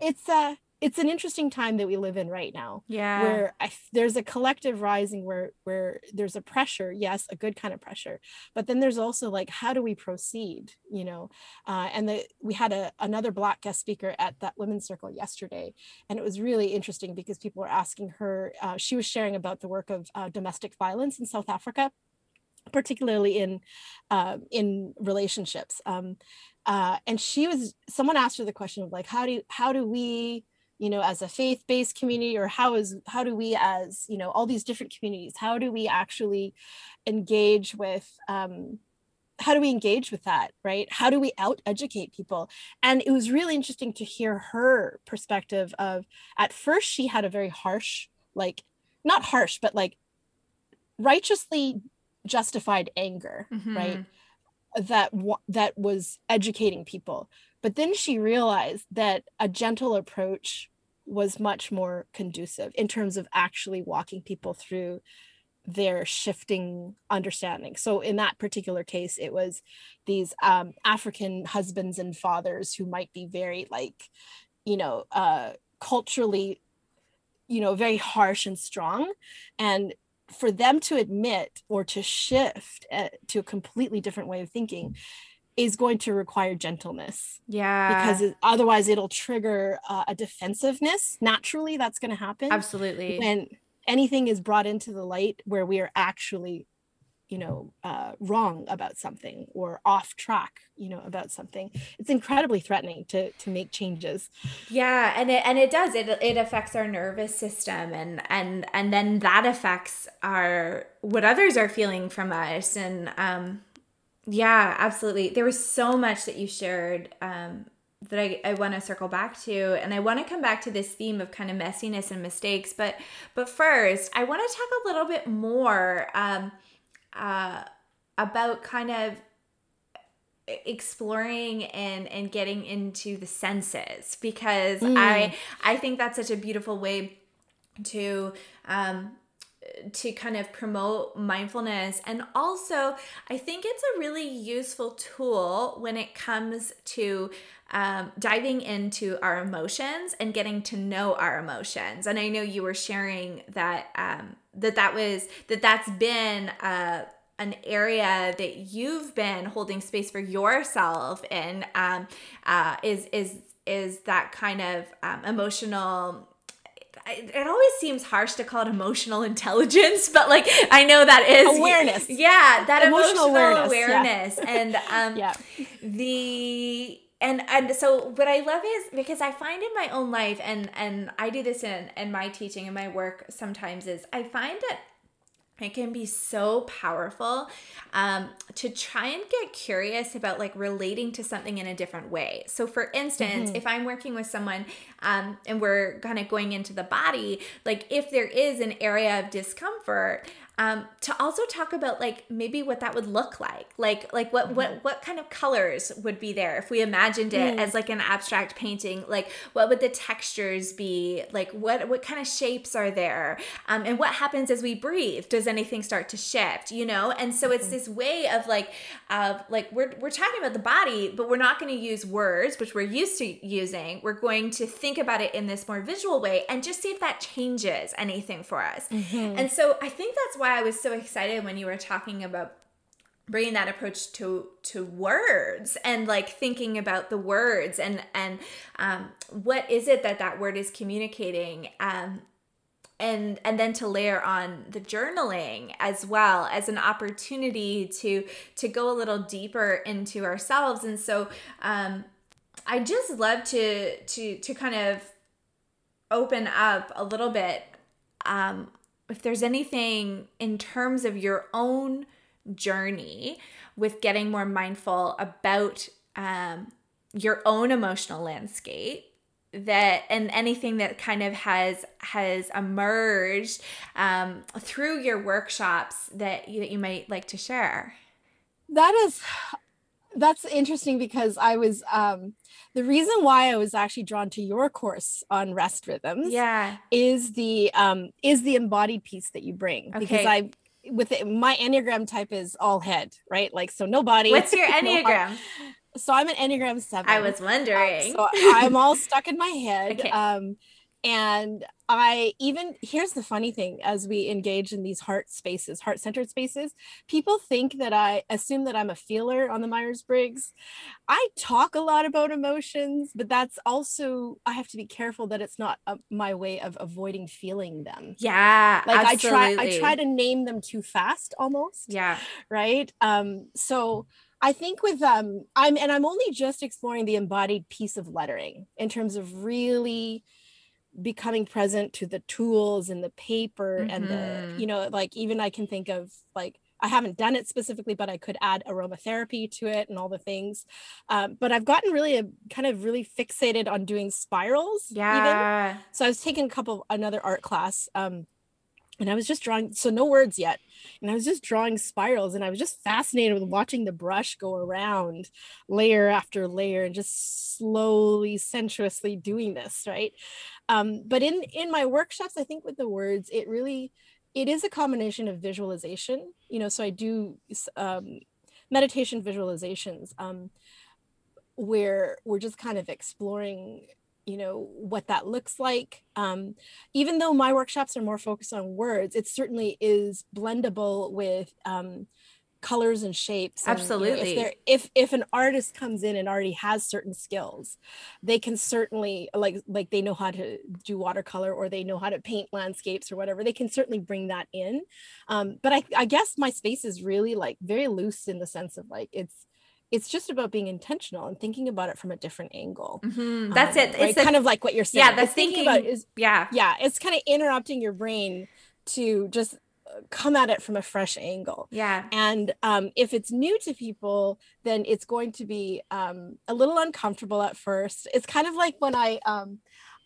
[0.00, 3.70] it's a, it's an interesting time that we live in right now yeah where I,
[3.92, 8.20] there's a collective rising where where there's a pressure yes a good kind of pressure
[8.54, 11.30] but then there's also like how do we proceed you know
[11.66, 15.74] uh, and the, we had a, another black guest speaker at that women's circle yesterday
[16.08, 19.60] and it was really interesting because people were asking her uh, she was sharing about
[19.60, 21.90] the work of uh, domestic violence in south africa
[22.72, 23.60] particularly in
[24.10, 26.16] uh, in relationships um,
[26.66, 29.86] uh, and she was someone asked her the question of like how do how do
[29.86, 30.44] we
[30.78, 34.30] you know as a faith-based community or how is how do we as you know
[34.30, 36.54] all these different communities how do we actually
[37.06, 38.78] engage with um,
[39.40, 40.88] how do we engage with that right?
[40.90, 42.50] How do we out educate people?
[42.82, 46.04] And it was really interesting to hear her perspective of
[46.38, 48.62] at first she had a very harsh like
[49.04, 49.96] not harsh but like
[50.98, 51.80] righteously
[52.26, 53.76] justified anger mm-hmm.
[53.76, 54.04] right
[54.76, 55.12] that
[55.48, 57.28] that was educating people
[57.62, 60.70] but then she realized that a gentle approach
[61.06, 65.00] was much more conducive in terms of actually walking people through
[65.66, 67.76] their shifting understanding.
[67.76, 69.62] So in that particular case, it was
[70.06, 74.08] these um, African husbands and fathers who might be very like,
[74.64, 76.60] you know, uh, culturally,
[77.46, 79.12] you know, very harsh and strong,
[79.58, 79.94] and
[80.38, 84.96] for them to admit or to shift uh, to a completely different way of thinking
[85.56, 87.40] is going to require gentleness.
[87.46, 88.12] Yeah.
[88.12, 91.18] Because otherwise it'll trigger uh, a defensiveness.
[91.20, 92.52] Naturally, that's going to happen.
[92.52, 93.18] Absolutely.
[93.18, 93.48] When
[93.86, 96.66] anything is brought into the light where we are actually,
[97.30, 102.60] you know, uh, wrong about something or off track, you know, about something, it's incredibly
[102.60, 104.28] threatening to to make changes.
[104.68, 105.94] Yeah, and it and it does.
[105.94, 111.56] It it affects our nervous system, and and and then that affects our what others
[111.56, 113.62] are feeling from us, and um
[114.26, 115.30] yeah, absolutely.
[115.30, 117.66] There was so much that you shared um,
[118.08, 120.70] that I, I want to circle back to, and I want to come back to
[120.70, 122.72] this theme of kind of messiness and mistakes.
[122.72, 122.96] But
[123.34, 126.52] but first, I want to talk a little bit more um,
[127.14, 127.64] uh,
[128.18, 129.14] about kind of
[130.66, 134.96] exploring and and getting into the senses because mm.
[134.96, 137.18] I I think that's such a beautiful way
[137.84, 138.32] to
[138.66, 139.12] um,
[139.92, 142.00] to kind of promote mindfulness.
[142.06, 142.96] And also,
[143.28, 147.30] I think it's a really useful tool when it comes to
[147.72, 152.06] um, diving into our emotions and getting to know our emotions.
[152.06, 157.04] And I know you were sharing that um, that that was that that's been uh,
[157.38, 162.06] an area that you've been holding space for yourself and um,
[162.44, 166.28] uh, is is is that kind of um, emotional
[167.06, 171.58] it always seems harsh to call it emotional intelligence, but like I know that is
[171.58, 172.08] awareness.
[172.08, 174.38] Yeah, that emotional, emotional awareness, awareness.
[174.42, 174.50] Yeah.
[174.50, 174.76] and
[175.12, 175.34] um, yeah.
[175.82, 180.40] the and and so what I love is because I find in my own life
[180.42, 184.22] and and I do this in in my teaching and my work sometimes is I
[184.22, 184.80] find that
[185.60, 187.48] it can be so powerful
[187.92, 192.44] um, to try and get curious about like relating to something in a different way.
[192.46, 193.56] So, for instance, mm-hmm.
[193.56, 194.66] if I'm working with someone
[195.00, 199.20] um, and we're kind of going into the body, like if there is an area
[199.20, 200.26] of discomfort,
[200.60, 204.54] um, to also talk about like maybe what that would look like like like what
[204.54, 204.78] what mm-hmm.
[204.80, 207.58] what kind of colors would be there if we imagined it mm.
[207.58, 212.20] as like an abstract painting like what would the textures be like what what kind
[212.20, 216.18] of shapes are there um, and what happens as we breathe does anything start to
[216.18, 217.72] shift you know and so it's mm-hmm.
[217.72, 218.70] this way of like
[219.08, 222.58] of like we're we're talking about the body but we're not going to use words
[222.58, 226.20] which we're used to using we're going to think about it in this more visual
[226.20, 229.38] way and just see if that changes anything for us mm-hmm.
[229.38, 232.52] and so i think that's why I was so excited when you were talking about
[233.28, 238.38] bringing that approach to to words and like thinking about the words and and
[238.78, 242.22] um, what is it that that word is communicating um,
[243.00, 248.24] and and then to layer on the journaling as well as an opportunity to
[248.56, 250.84] to go a little deeper into ourselves.
[250.84, 251.28] And so
[251.62, 252.04] um,
[252.66, 255.02] I just love to to to kind of
[256.10, 257.64] open up a little bit
[258.26, 258.68] um,
[259.10, 262.06] if there's anything in terms of your own
[262.54, 263.38] journey
[263.76, 266.72] with getting more mindful about um,
[267.12, 269.04] your own emotional landscape
[269.52, 273.62] that and anything that kind of has has emerged
[273.96, 277.94] um, through your workshops that you, that you might like to share?
[278.68, 279.20] That is
[280.16, 282.34] that's interesting because i was um
[282.74, 286.76] the reason why I was actually drawn to your course on rest rhythms yeah.
[286.90, 289.88] is the um is the embodied piece that you bring.
[289.88, 289.98] Okay.
[289.98, 290.50] because I
[290.86, 293.52] with it, my enneagram type is all head right?
[293.52, 295.30] Like so no body what's your enneagram?
[295.30, 295.36] No
[295.96, 297.10] so I'm an enneagram seven.
[297.10, 298.16] I was wondering.
[298.16, 299.90] Um, so I'm all stuck in my head.
[300.00, 300.10] Okay.
[300.10, 300.56] um
[301.02, 305.98] and I even here's the funny thing as we engage in these heart spaces, heart
[305.98, 306.74] centered spaces,
[307.08, 310.52] people think that I assume that I'm a feeler on the Myers Briggs.
[311.08, 315.40] I talk a lot about emotions, but that's also, I have to be careful that
[315.40, 318.14] it's not a, my way of avoiding feeling them.
[318.18, 318.82] Yeah.
[318.86, 319.38] Like absolutely.
[319.38, 321.86] I try, I try to name them too fast almost.
[321.88, 322.18] Yeah.
[322.48, 322.92] Right.
[323.00, 324.06] Um, so,
[324.42, 328.68] I think with um I'm and I'm only just exploring the embodied piece of lettering
[328.78, 330.24] in terms of really
[331.00, 333.90] becoming present to the tools and the paper mm-hmm.
[333.90, 334.58] and the mm-hmm.
[334.58, 338.10] you know like even i can think of like i haven't done it specifically but
[338.10, 340.66] i could add aromatherapy to it and all the things
[341.08, 345.80] um, but i've gotten really a, kind of really fixated on doing spirals yeah even.
[345.92, 348.26] so i was taking a couple another art class um,
[349.00, 350.60] and I was just drawing, so no words yet.
[351.02, 354.36] And I was just drawing spirals, and I was just fascinated with watching the brush
[354.36, 355.30] go around
[355.68, 360.12] layer after layer and just slowly, sensuously doing this, right?
[360.68, 363.92] Um, but in in my workshops, I think with the words, it really
[364.34, 366.68] it is a combination of visualization, you know.
[366.68, 367.38] So I do
[367.76, 368.20] um,
[368.70, 370.50] meditation visualizations um,
[371.56, 373.86] where we're just kind of exploring
[374.30, 376.02] you know what that looks like.
[376.16, 376.54] Um,
[376.94, 382.06] even though my workshops are more focused on words it certainly is blendable with um,
[382.60, 386.28] colors and shapes and, absolutely you know, if, if if an artist comes in and
[386.28, 387.78] already has certain skills
[388.22, 392.10] they can certainly like like they know how to do watercolor or they know how
[392.10, 394.82] to paint landscapes or whatever they can certainly bring that in.
[395.28, 398.76] Um, but I, I guess my space is really like very loose in the sense
[398.76, 399.46] of like it's
[399.90, 403.00] it's just about being intentional and thinking about it from a different angle.
[403.04, 403.52] Mm-hmm.
[403.52, 403.88] That's um, it.
[403.98, 404.24] It's right?
[404.24, 405.04] kind of like what you're saying.
[405.04, 406.74] Yeah, that's thinking, thinking about is yeah, yeah.
[406.80, 408.48] It's kind of interrupting your brain
[408.86, 411.68] to just uh, come at it from a fresh angle.
[411.70, 412.04] Yeah.
[412.12, 416.78] And um, if it's new to people, then it's going to be um, a little
[416.78, 418.06] uncomfortable at first.
[418.14, 419.58] It's kind of like when I um,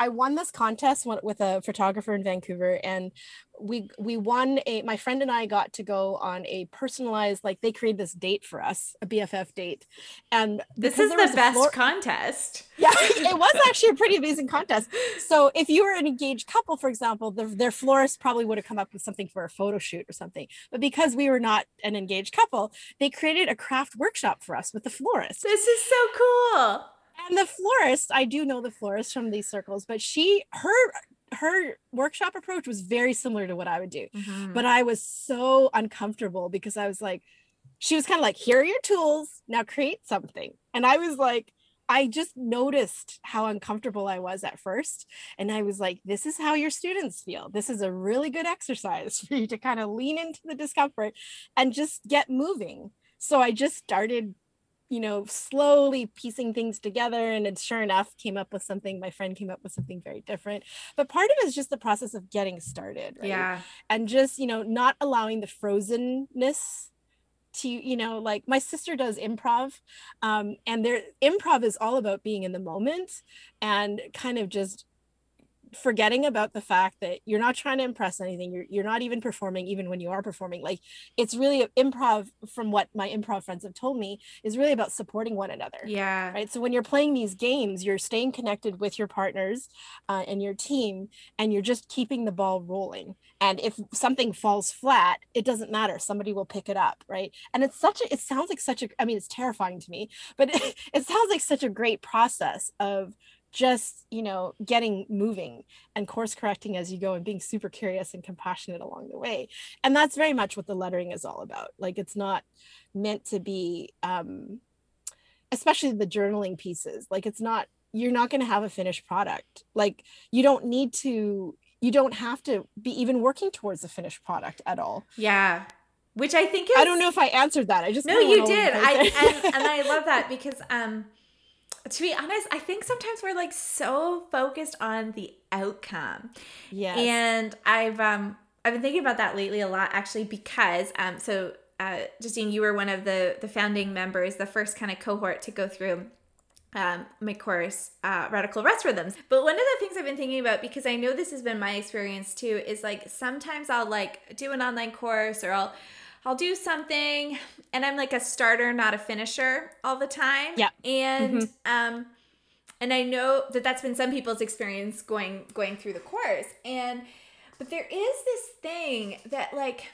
[0.05, 3.11] I won this contest with a photographer in Vancouver, and
[3.59, 4.82] we we won a.
[4.82, 8.44] My friend and I got to go on a personalized, like they created this date
[8.44, 9.86] for us, a BFF date,
[10.30, 12.64] and this is the best floor- contest.
[12.76, 14.90] Yeah, it was actually a pretty amazing contest.
[15.28, 18.64] So if you were an engaged couple, for example, the, their florist probably would have
[18.64, 20.48] come up with something for a photo shoot or something.
[20.72, 24.74] But because we were not an engaged couple, they created a craft workshop for us
[24.74, 25.44] with the florist.
[25.44, 26.84] This is so cool
[27.28, 30.92] and the florist i do know the florist from these circles but she her
[31.32, 34.06] her workshop approach was very similar to what i would do.
[34.14, 34.52] Mm-hmm.
[34.52, 37.22] but i was so uncomfortable because i was like
[37.78, 40.52] she was kind of like here are your tools now create something.
[40.72, 41.52] And i was like
[41.88, 45.06] i just noticed how uncomfortable i was at first.
[45.38, 47.48] And i was like this is how your students feel.
[47.50, 51.14] This is a really good exercise for you to kind of lean into the discomfort
[51.56, 52.90] and just get moving.
[53.18, 54.34] So i just started
[54.89, 57.30] you know, slowly piecing things together.
[57.30, 59.01] And it sure enough came up with something.
[59.01, 60.64] My friend came up with something very different.
[60.97, 63.16] But part of it is just the process of getting started.
[63.20, 63.28] Right?
[63.28, 63.61] Yeah.
[63.89, 66.89] And just, you know, not allowing the frozenness
[67.55, 69.80] to you know like my sister does improv
[70.22, 73.22] um, and their improv is all about being in the moment
[73.62, 74.85] and kind of just
[75.76, 79.20] forgetting about the fact that you're not trying to impress anything you're, you're not even
[79.20, 80.80] performing even when you are performing like
[81.16, 85.36] it's really improv from what my improv friends have told me is really about supporting
[85.36, 86.32] one another yeah.
[86.32, 86.50] right?
[86.50, 89.68] So when you're playing these games you're staying connected with your partners
[90.08, 91.08] uh, and your team
[91.38, 93.14] and you're just keeping the ball rolling.
[93.40, 97.32] And if something falls flat it doesn't matter somebody will pick it up right?
[97.52, 100.08] And it's such a it sounds like such a i mean it's terrifying to me
[100.36, 103.14] but it, it sounds like such a great process of
[103.55, 105.62] just you know getting moving
[105.94, 109.48] and course correcting as you go and being super curious and compassionate along the way.
[109.82, 111.68] And that's very much what the lettering is all about.
[111.78, 112.42] Like it's not
[112.92, 114.61] meant to be um
[115.52, 117.07] especially the journaling pieces.
[117.11, 119.64] Like it's not you're not going to have a finished product.
[119.74, 120.02] Like
[120.32, 124.61] you don't need to you don't have to be even working towards a finished product
[124.66, 125.05] at all.
[125.16, 125.64] Yeah.
[126.14, 127.84] Which i think is, i don't know if i answered that.
[127.84, 128.72] I just no you did.
[128.74, 131.07] i and, and i love that because um
[131.88, 136.30] to be honest, I think sometimes we're like so focused on the outcome.
[136.70, 136.94] Yeah.
[136.96, 141.54] And I've um I've been thinking about that lately a lot actually because um so
[141.80, 145.42] uh Justine, you were one of the the founding members, the first kind of cohort
[145.42, 146.06] to go through
[146.74, 149.14] um, my course, uh, Radical Rest Rhythms.
[149.28, 151.58] But one of the things I've been thinking about, because I know this has been
[151.58, 155.72] my experience too, is like sometimes I'll like do an online course or I'll
[156.26, 157.38] I'll do something
[157.72, 160.54] and I'm like a starter, not a finisher all the time.
[160.56, 160.70] Yeah.
[160.84, 161.96] And mm-hmm.
[161.96, 162.06] um
[162.80, 166.46] and I know that that's been some people's experience going going through the course.
[166.64, 167.02] And
[167.58, 169.88] but there is this thing that like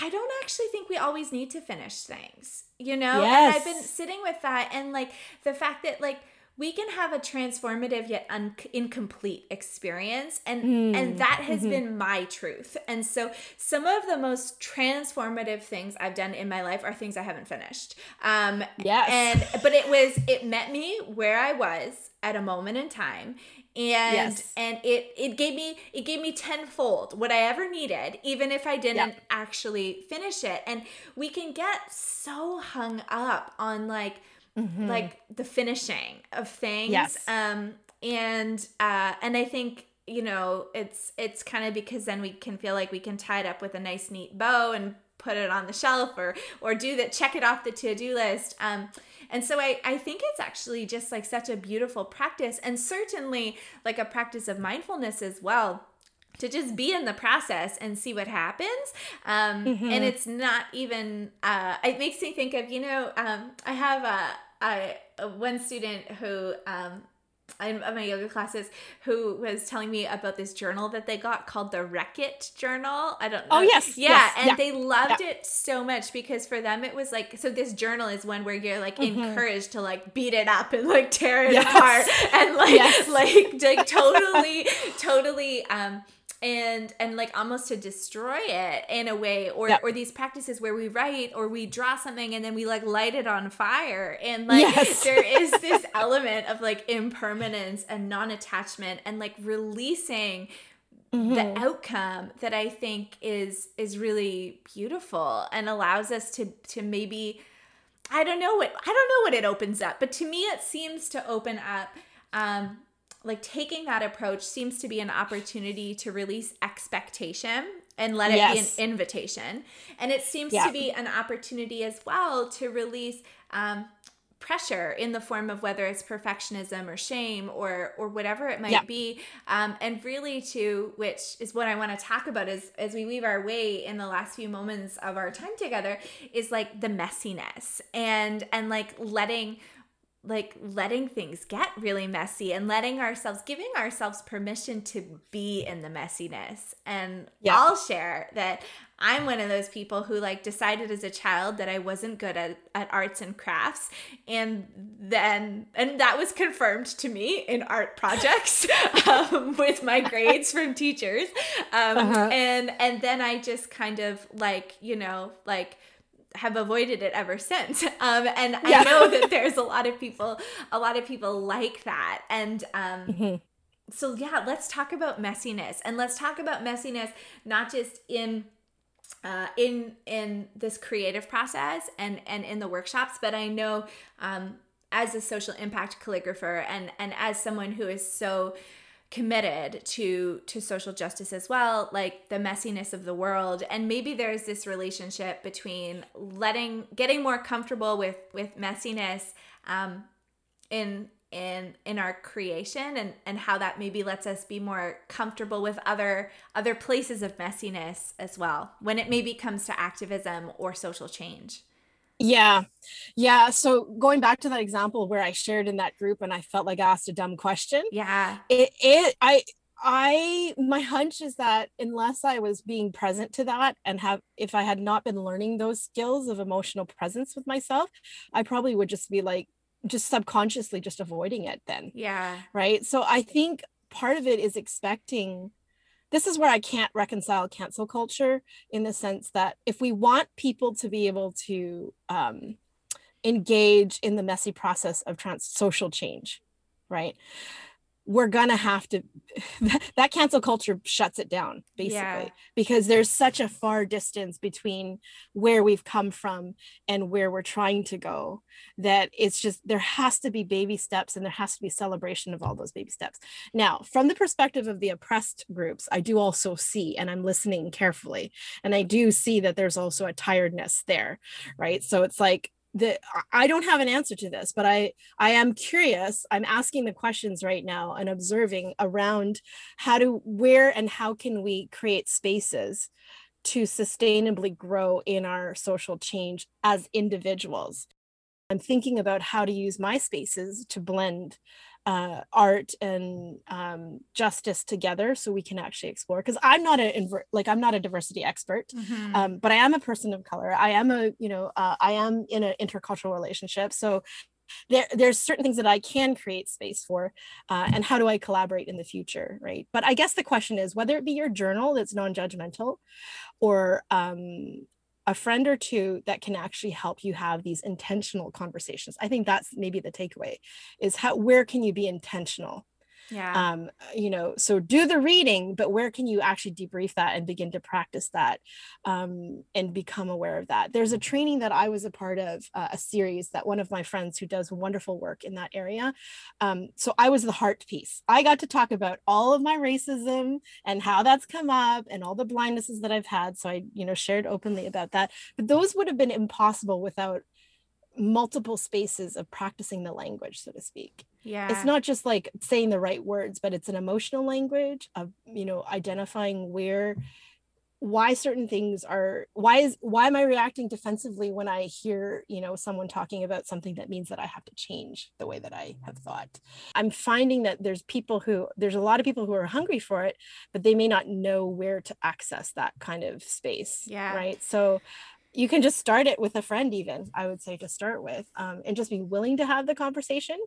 [0.00, 3.22] I don't actually think we always need to finish things, you know?
[3.22, 3.46] Yes.
[3.46, 5.10] And I've been sitting with that and like
[5.42, 6.18] the fact that like
[6.58, 11.70] we can have a transformative yet un- incomplete experience and mm, and that has mm-hmm.
[11.70, 16.62] been my truth and so some of the most transformative things i've done in my
[16.62, 20.98] life are things i haven't finished um yes and but it was it met me
[21.06, 23.36] where i was at a moment in time
[23.76, 24.52] and yes.
[24.56, 28.66] and it it gave me it gave me tenfold what I ever needed, even if
[28.66, 29.20] I didn't yep.
[29.28, 30.62] actually finish it.
[30.66, 30.82] And
[31.14, 34.16] we can get so hung up on like
[34.56, 34.88] mm-hmm.
[34.88, 36.92] like the finishing of things.
[36.92, 37.16] Yes.
[37.28, 42.30] Um and uh and I think you know it's it's kind of because then we
[42.30, 45.36] can feel like we can tie it up with a nice neat bow and put
[45.36, 48.88] it on the shelf or or do that check it off the to-do list um
[49.28, 53.56] and so I, I think it's actually just like such a beautiful practice and certainly
[53.84, 55.84] like a practice of mindfulness as well
[56.38, 58.92] to just be in the process and see what happens
[59.24, 59.90] um, mm-hmm.
[59.90, 64.04] and it's not even uh, it makes me think of you know um, i have
[64.04, 64.28] a,
[64.60, 64.96] a
[65.36, 67.02] one student who um,
[67.64, 68.68] in my yoga classes
[69.04, 73.16] who was telling me about this journal that they got called the Wreck It Journal.
[73.20, 73.60] I don't oh, know.
[73.60, 75.28] Oh yes, yeah, yes, and yeah, they loved yeah.
[75.28, 77.50] it so much because for them it was like so.
[77.50, 79.20] This journal is one where you're like mm-hmm.
[79.20, 81.64] encouraged to like beat it up and like tear it yes.
[81.64, 83.08] apart and like yes.
[83.08, 84.66] like like totally
[84.98, 86.02] totally um
[86.42, 90.74] and and like almost to destroy it in a way or or these practices where
[90.74, 94.46] we write or we draw something and then we like light it on fire and
[94.46, 95.02] like yes.
[95.02, 100.48] there is this element of like impermanence and non-attachment and like releasing
[101.12, 101.34] mm-hmm.
[101.34, 107.40] the outcome that i think is is really beautiful and allows us to to maybe
[108.10, 110.62] i don't know what i don't know what it opens up but to me it
[110.62, 111.88] seems to open up
[112.34, 112.76] um
[113.26, 117.64] like taking that approach seems to be an opportunity to release expectation
[117.98, 118.76] and let it yes.
[118.76, 119.64] be an invitation.
[119.98, 120.66] And it seems yeah.
[120.66, 123.86] to be an opportunity as well to release um,
[124.38, 128.70] pressure in the form of whether it's perfectionism or shame or or whatever it might
[128.70, 128.82] yeah.
[128.82, 129.18] be
[129.48, 133.06] um, and really to which is what i want to talk about as as we
[133.06, 135.98] weave our way in the last few moments of our time together
[136.34, 139.56] is like the messiness and and like letting
[140.26, 145.82] like letting things get really messy and letting ourselves giving ourselves permission to be in
[145.82, 147.56] the messiness and yeah.
[147.56, 148.62] i'll share that
[148.98, 152.36] i'm one of those people who like decided as a child that i wasn't good
[152.36, 153.88] at, at arts and crafts
[154.26, 154.66] and
[154.98, 158.66] then and that was confirmed to me in art projects
[159.06, 161.28] um, with my grades from teachers
[161.72, 162.28] um, uh-huh.
[162.32, 165.78] and and then i just kind of like you know like
[166.36, 167.84] have avoided it ever since.
[167.98, 168.80] Um, and yeah.
[168.80, 170.38] I know that there's a lot of people,
[170.70, 172.22] a lot of people like that.
[172.28, 173.34] And um, mm-hmm.
[173.90, 177.10] so, yeah, let's talk about messiness, and let's talk about messiness
[177.44, 178.44] not just in
[179.24, 183.86] uh, in in this creative process and and in the workshops, but I know
[184.20, 184.56] um,
[184.92, 188.54] as a social impact calligrapher and and as someone who is so
[189.10, 193.62] committed to to social justice as well like the messiness of the world.
[193.70, 199.32] And maybe there's this relationship between letting getting more comfortable with with messiness
[199.66, 200.04] um
[200.70, 205.60] in in in our creation and and how that maybe lets us be more comfortable
[205.60, 210.72] with other other places of messiness as well when it maybe comes to activism or
[210.72, 211.62] social change
[212.18, 212.64] yeah.
[213.16, 213.50] Yeah.
[213.50, 216.66] So going back to that example where I shared in that group and I felt
[216.66, 217.82] like I asked a dumb question.
[217.92, 218.38] Yeah.
[218.48, 219.42] It, it I
[219.78, 224.54] I my hunch is that unless I was being present to that and have if
[224.54, 227.90] I had not been learning those skills of emotional presence with myself,
[228.32, 229.48] I probably would just be like
[229.86, 231.92] just subconsciously just avoiding it then.
[231.94, 232.36] Yeah.
[232.54, 232.84] Right.
[232.84, 235.50] So I think part of it is expecting
[236.16, 238.40] this is where I can't reconcile cancel culture
[238.70, 242.56] in the sense that if we want people to be able to um,
[243.22, 246.40] engage in the messy process of trans social change,
[246.88, 247.16] right?
[248.06, 249.02] We're gonna have to
[249.96, 252.28] that cancel culture shuts it down basically yeah.
[252.54, 254.98] because there's such a far distance between
[255.32, 256.54] where we've come from
[256.88, 258.42] and where we're trying to go
[258.78, 262.32] that it's just there has to be baby steps and there has to be celebration
[262.32, 263.18] of all those baby steps
[263.52, 267.70] now from the perspective of the oppressed groups i do also see and i'm listening
[267.70, 268.32] carefully
[268.62, 271.18] and i do see that there's also a tiredness there
[271.58, 272.50] right so it's like
[273.32, 276.92] i don't have an answer to this but i i am curious i'm asking the
[276.92, 279.40] questions right now and observing around
[279.76, 282.88] how to where and how can we create spaces
[283.46, 287.86] to sustainably grow in our social change as individuals?
[288.50, 291.38] I'm thinking about how to use my spaces to blend
[291.86, 296.92] uh, art and um, justice together so we can actually explore because i'm not a
[296.92, 299.14] inver- like i'm not a diversity expert mm-hmm.
[299.14, 301.92] um, but i am a person of color i am a you know uh, i
[301.92, 304.02] am in an intercultural relationship so
[304.68, 307.12] there there's certain things that I can create space for,
[307.48, 309.66] uh, and how do I collaborate in the future, right?
[309.72, 312.76] But I guess the question is whether it be your journal that's non-judgmental,
[313.40, 314.66] or um,
[315.06, 318.96] a friend or two that can actually help you have these intentional conversations.
[319.00, 320.36] I think that's maybe the takeaway
[320.80, 322.66] is how where can you be intentional
[323.10, 323.38] yeah.
[323.50, 327.26] Um you know so do the reading but where can you actually debrief that and
[327.26, 328.40] begin to practice that
[328.84, 330.72] um and become aware of that?
[330.72, 333.70] There's a training that i was a part of uh, a series that one of
[333.70, 335.92] my friends who does wonderful work in that area
[336.40, 338.02] um so i was the heart piece.
[338.08, 342.02] I got to talk about all of my racism and how that's come up and
[342.02, 345.10] all the blindnesses that i've had so i you know shared openly about that.
[345.36, 347.22] But those would have been impossible without
[347.98, 351.04] multiple spaces of practicing the language so to speak.
[351.22, 351.50] Yeah.
[351.50, 355.44] it's not just like saying the right words but it's an emotional language of you
[355.44, 356.96] know identifying where
[357.78, 362.40] why certain things are why is why am i reacting defensively when i hear you
[362.40, 365.52] know someone talking about something that means that i have to change the way that
[365.52, 366.40] i have thought.
[366.74, 370.04] I'm finding that there's people who there's a lot of people who are hungry for
[370.04, 370.16] it
[370.52, 374.14] but they may not know where to access that kind of space yeah.
[374.14, 374.42] right?
[374.42, 374.80] So
[375.36, 378.26] you can just start it with a friend even i would say to start with
[378.36, 380.38] um, and just be willing to have the conversation.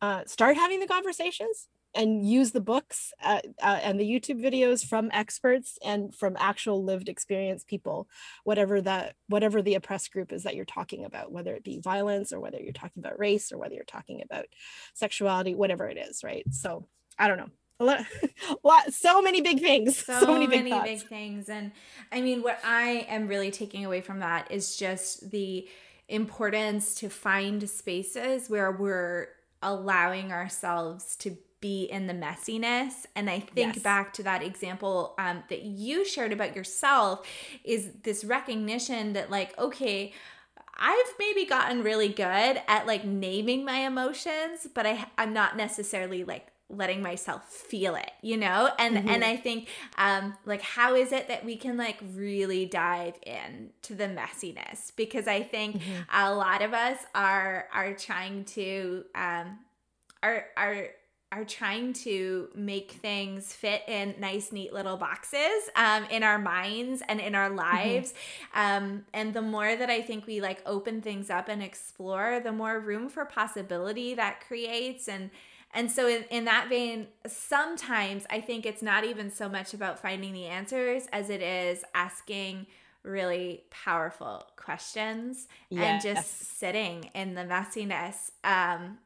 [0.00, 4.84] Uh, start having the conversations and use the books uh, uh, and the youtube videos
[4.84, 8.08] from experts and from actual lived experience people
[8.44, 12.32] whatever that whatever the oppressed group is that you're talking about whether it be violence
[12.32, 14.46] or whether you're talking about race or whether you're talking about
[14.94, 16.44] sexuality whatever it is right?
[16.50, 16.86] So
[17.18, 17.50] i don't know
[17.84, 21.72] lot, a lot so many big things so, so many, big, many big things and
[22.12, 25.68] i mean what i am really taking away from that is just the
[26.08, 29.28] importance to find spaces where we're
[29.62, 33.82] allowing ourselves to be in the messiness and i think yes.
[33.82, 37.26] back to that example um, that you shared about yourself
[37.64, 40.12] is this recognition that like okay
[40.78, 46.22] I've maybe gotten really good at like naming my emotions, but I I'm not necessarily
[46.22, 49.08] like letting myself feel it you know and mm-hmm.
[49.08, 53.70] and i think um like how is it that we can like really dive in
[53.82, 56.02] to the messiness because i think mm-hmm.
[56.12, 59.58] a lot of us are are trying to um
[60.24, 60.88] are are
[61.32, 67.02] are trying to make things fit in nice neat little boxes um, in our minds
[67.08, 67.58] and in our mm-hmm.
[67.58, 68.14] lives
[68.54, 68.84] mm-hmm.
[68.84, 72.52] um, and the more that i think we like open things up and explore the
[72.52, 75.30] more room for possibility that creates and
[75.76, 80.00] and so, in, in that vein, sometimes I think it's not even so much about
[80.00, 82.66] finding the answers as it is asking
[83.02, 85.82] really powerful questions yes.
[85.84, 88.30] and just sitting in the messiness.
[88.42, 88.98] Um,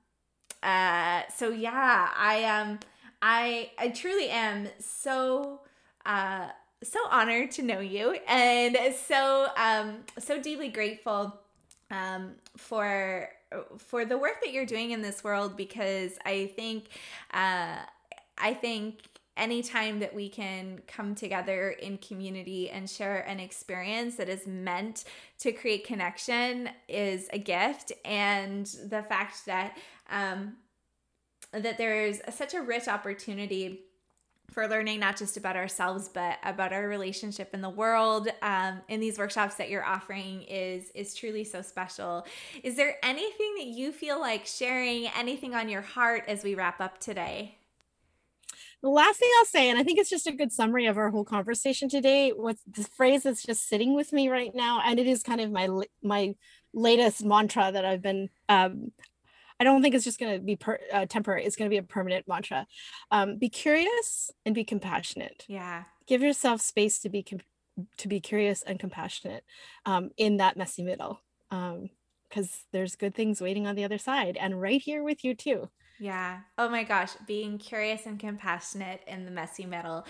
[0.63, 2.79] uh, so yeah, I um,
[3.21, 5.61] I I truly am so
[6.07, 6.49] uh
[6.83, 11.39] so honored to know you and so um so deeply grateful
[11.91, 13.29] um for
[13.79, 16.89] for the work that you're doing in this world because I think
[17.33, 17.77] uh,
[18.39, 19.01] I think
[19.37, 25.05] anytime that we can come together in community and share an experience that is meant
[25.39, 27.93] to create connection is a gift.
[28.05, 29.79] And the fact that
[30.11, 30.57] um,
[31.53, 33.81] that there's such a rich opportunity
[34.51, 39.01] for learning not just about ourselves but about our relationship in the world um, in
[39.01, 42.27] these workshops that you're offering is is truly so special.
[42.63, 46.81] Is there anything that you feel like sharing anything on your heart as we wrap
[46.81, 47.57] up today?
[48.83, 51.11] The last thing I'll say, and I think it's just a good summary of our
[51.11, 55.07] whole conversation today, what's the phrase that's just sitting with me right now, and it
[55.07, 55.69] is kind of my
[56.03, 56.35] my
[56.73, 58.93] latest mantra that I've been um,
[59.61, 61.45] I don't think it's just going to be per, uh, temporary.
[61.45, 62.67] It's going to be a permanent mantra.
[63.11, 65.45] Um, be curious and be compassionate.
[65.49, 65.85] Yeah.
[66.07, 67.41] Give yourself space to be com-
[67.99, 69.45] to be curious and compassionate
[69.87, 71.81] um, in that messy middle, because
[72.37, 75.69] um, there's good things waiting on the other side, and right here with you too.
[76.01, 76.41] Yeah.
[76.57, 80.07] Oh my gosh, being curious and compassionate in the messy middle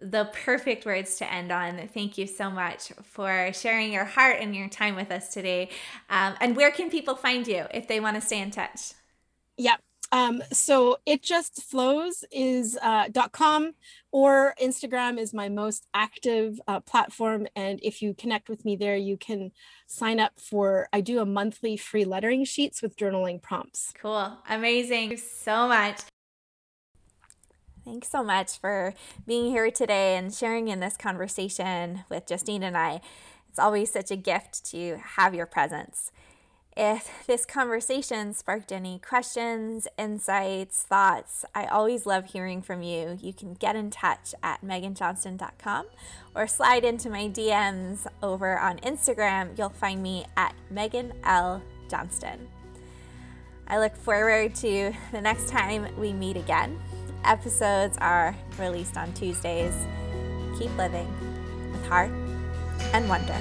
[0.00, 1.88] the perfect words to end on.
[1.88, 5.70] Thank you so much for sharing your heart and your time with us today.
[6.10, 8.92] Um, and where can people find you if they want to stay in touch?
[9.56, 9.80] Yep.
[10.12, 13.72] Um, so it just flows is uh, .com
[14.12, 17.46] or Instagram is my most active uh, platform.
[17.56, 19.50] And if you connect with me there, you can
[19.86, 23.92] sign up for, I do a monthly free lettering sheets with journaling prompts.
[24.00, 24.38] Cool.
[24.48, 25.16] Amazing.
[25.16, 26.00] so much.
[27.86, 28.94] Thanks so much for
[29.28, 33.00] being here today and sharing in this conversation with Justine and I.
[33.48, 36.10] It's always such a gift to have your presence.
[36.76, 43.20] If this conversation sparked any questions, insights, thoughts, I always love hearing from you.
[43.22, 45.86] You can get in touch at meganjohnston.com
[46.34, 49.56] or slide into my DMs over on Instagram.
[49.56, 51.62] You'll find me at Megan L.
[51.88, 52.48] Johnston.
[53.68, 56.80] I look forward to the next time we meet again.
[57.26, 59.74] Episodes are released on Tuesdays.
[60.58, 61.08] Keep living
[61.72, 62.10] with heart
[62.92, 63.36] and wonder.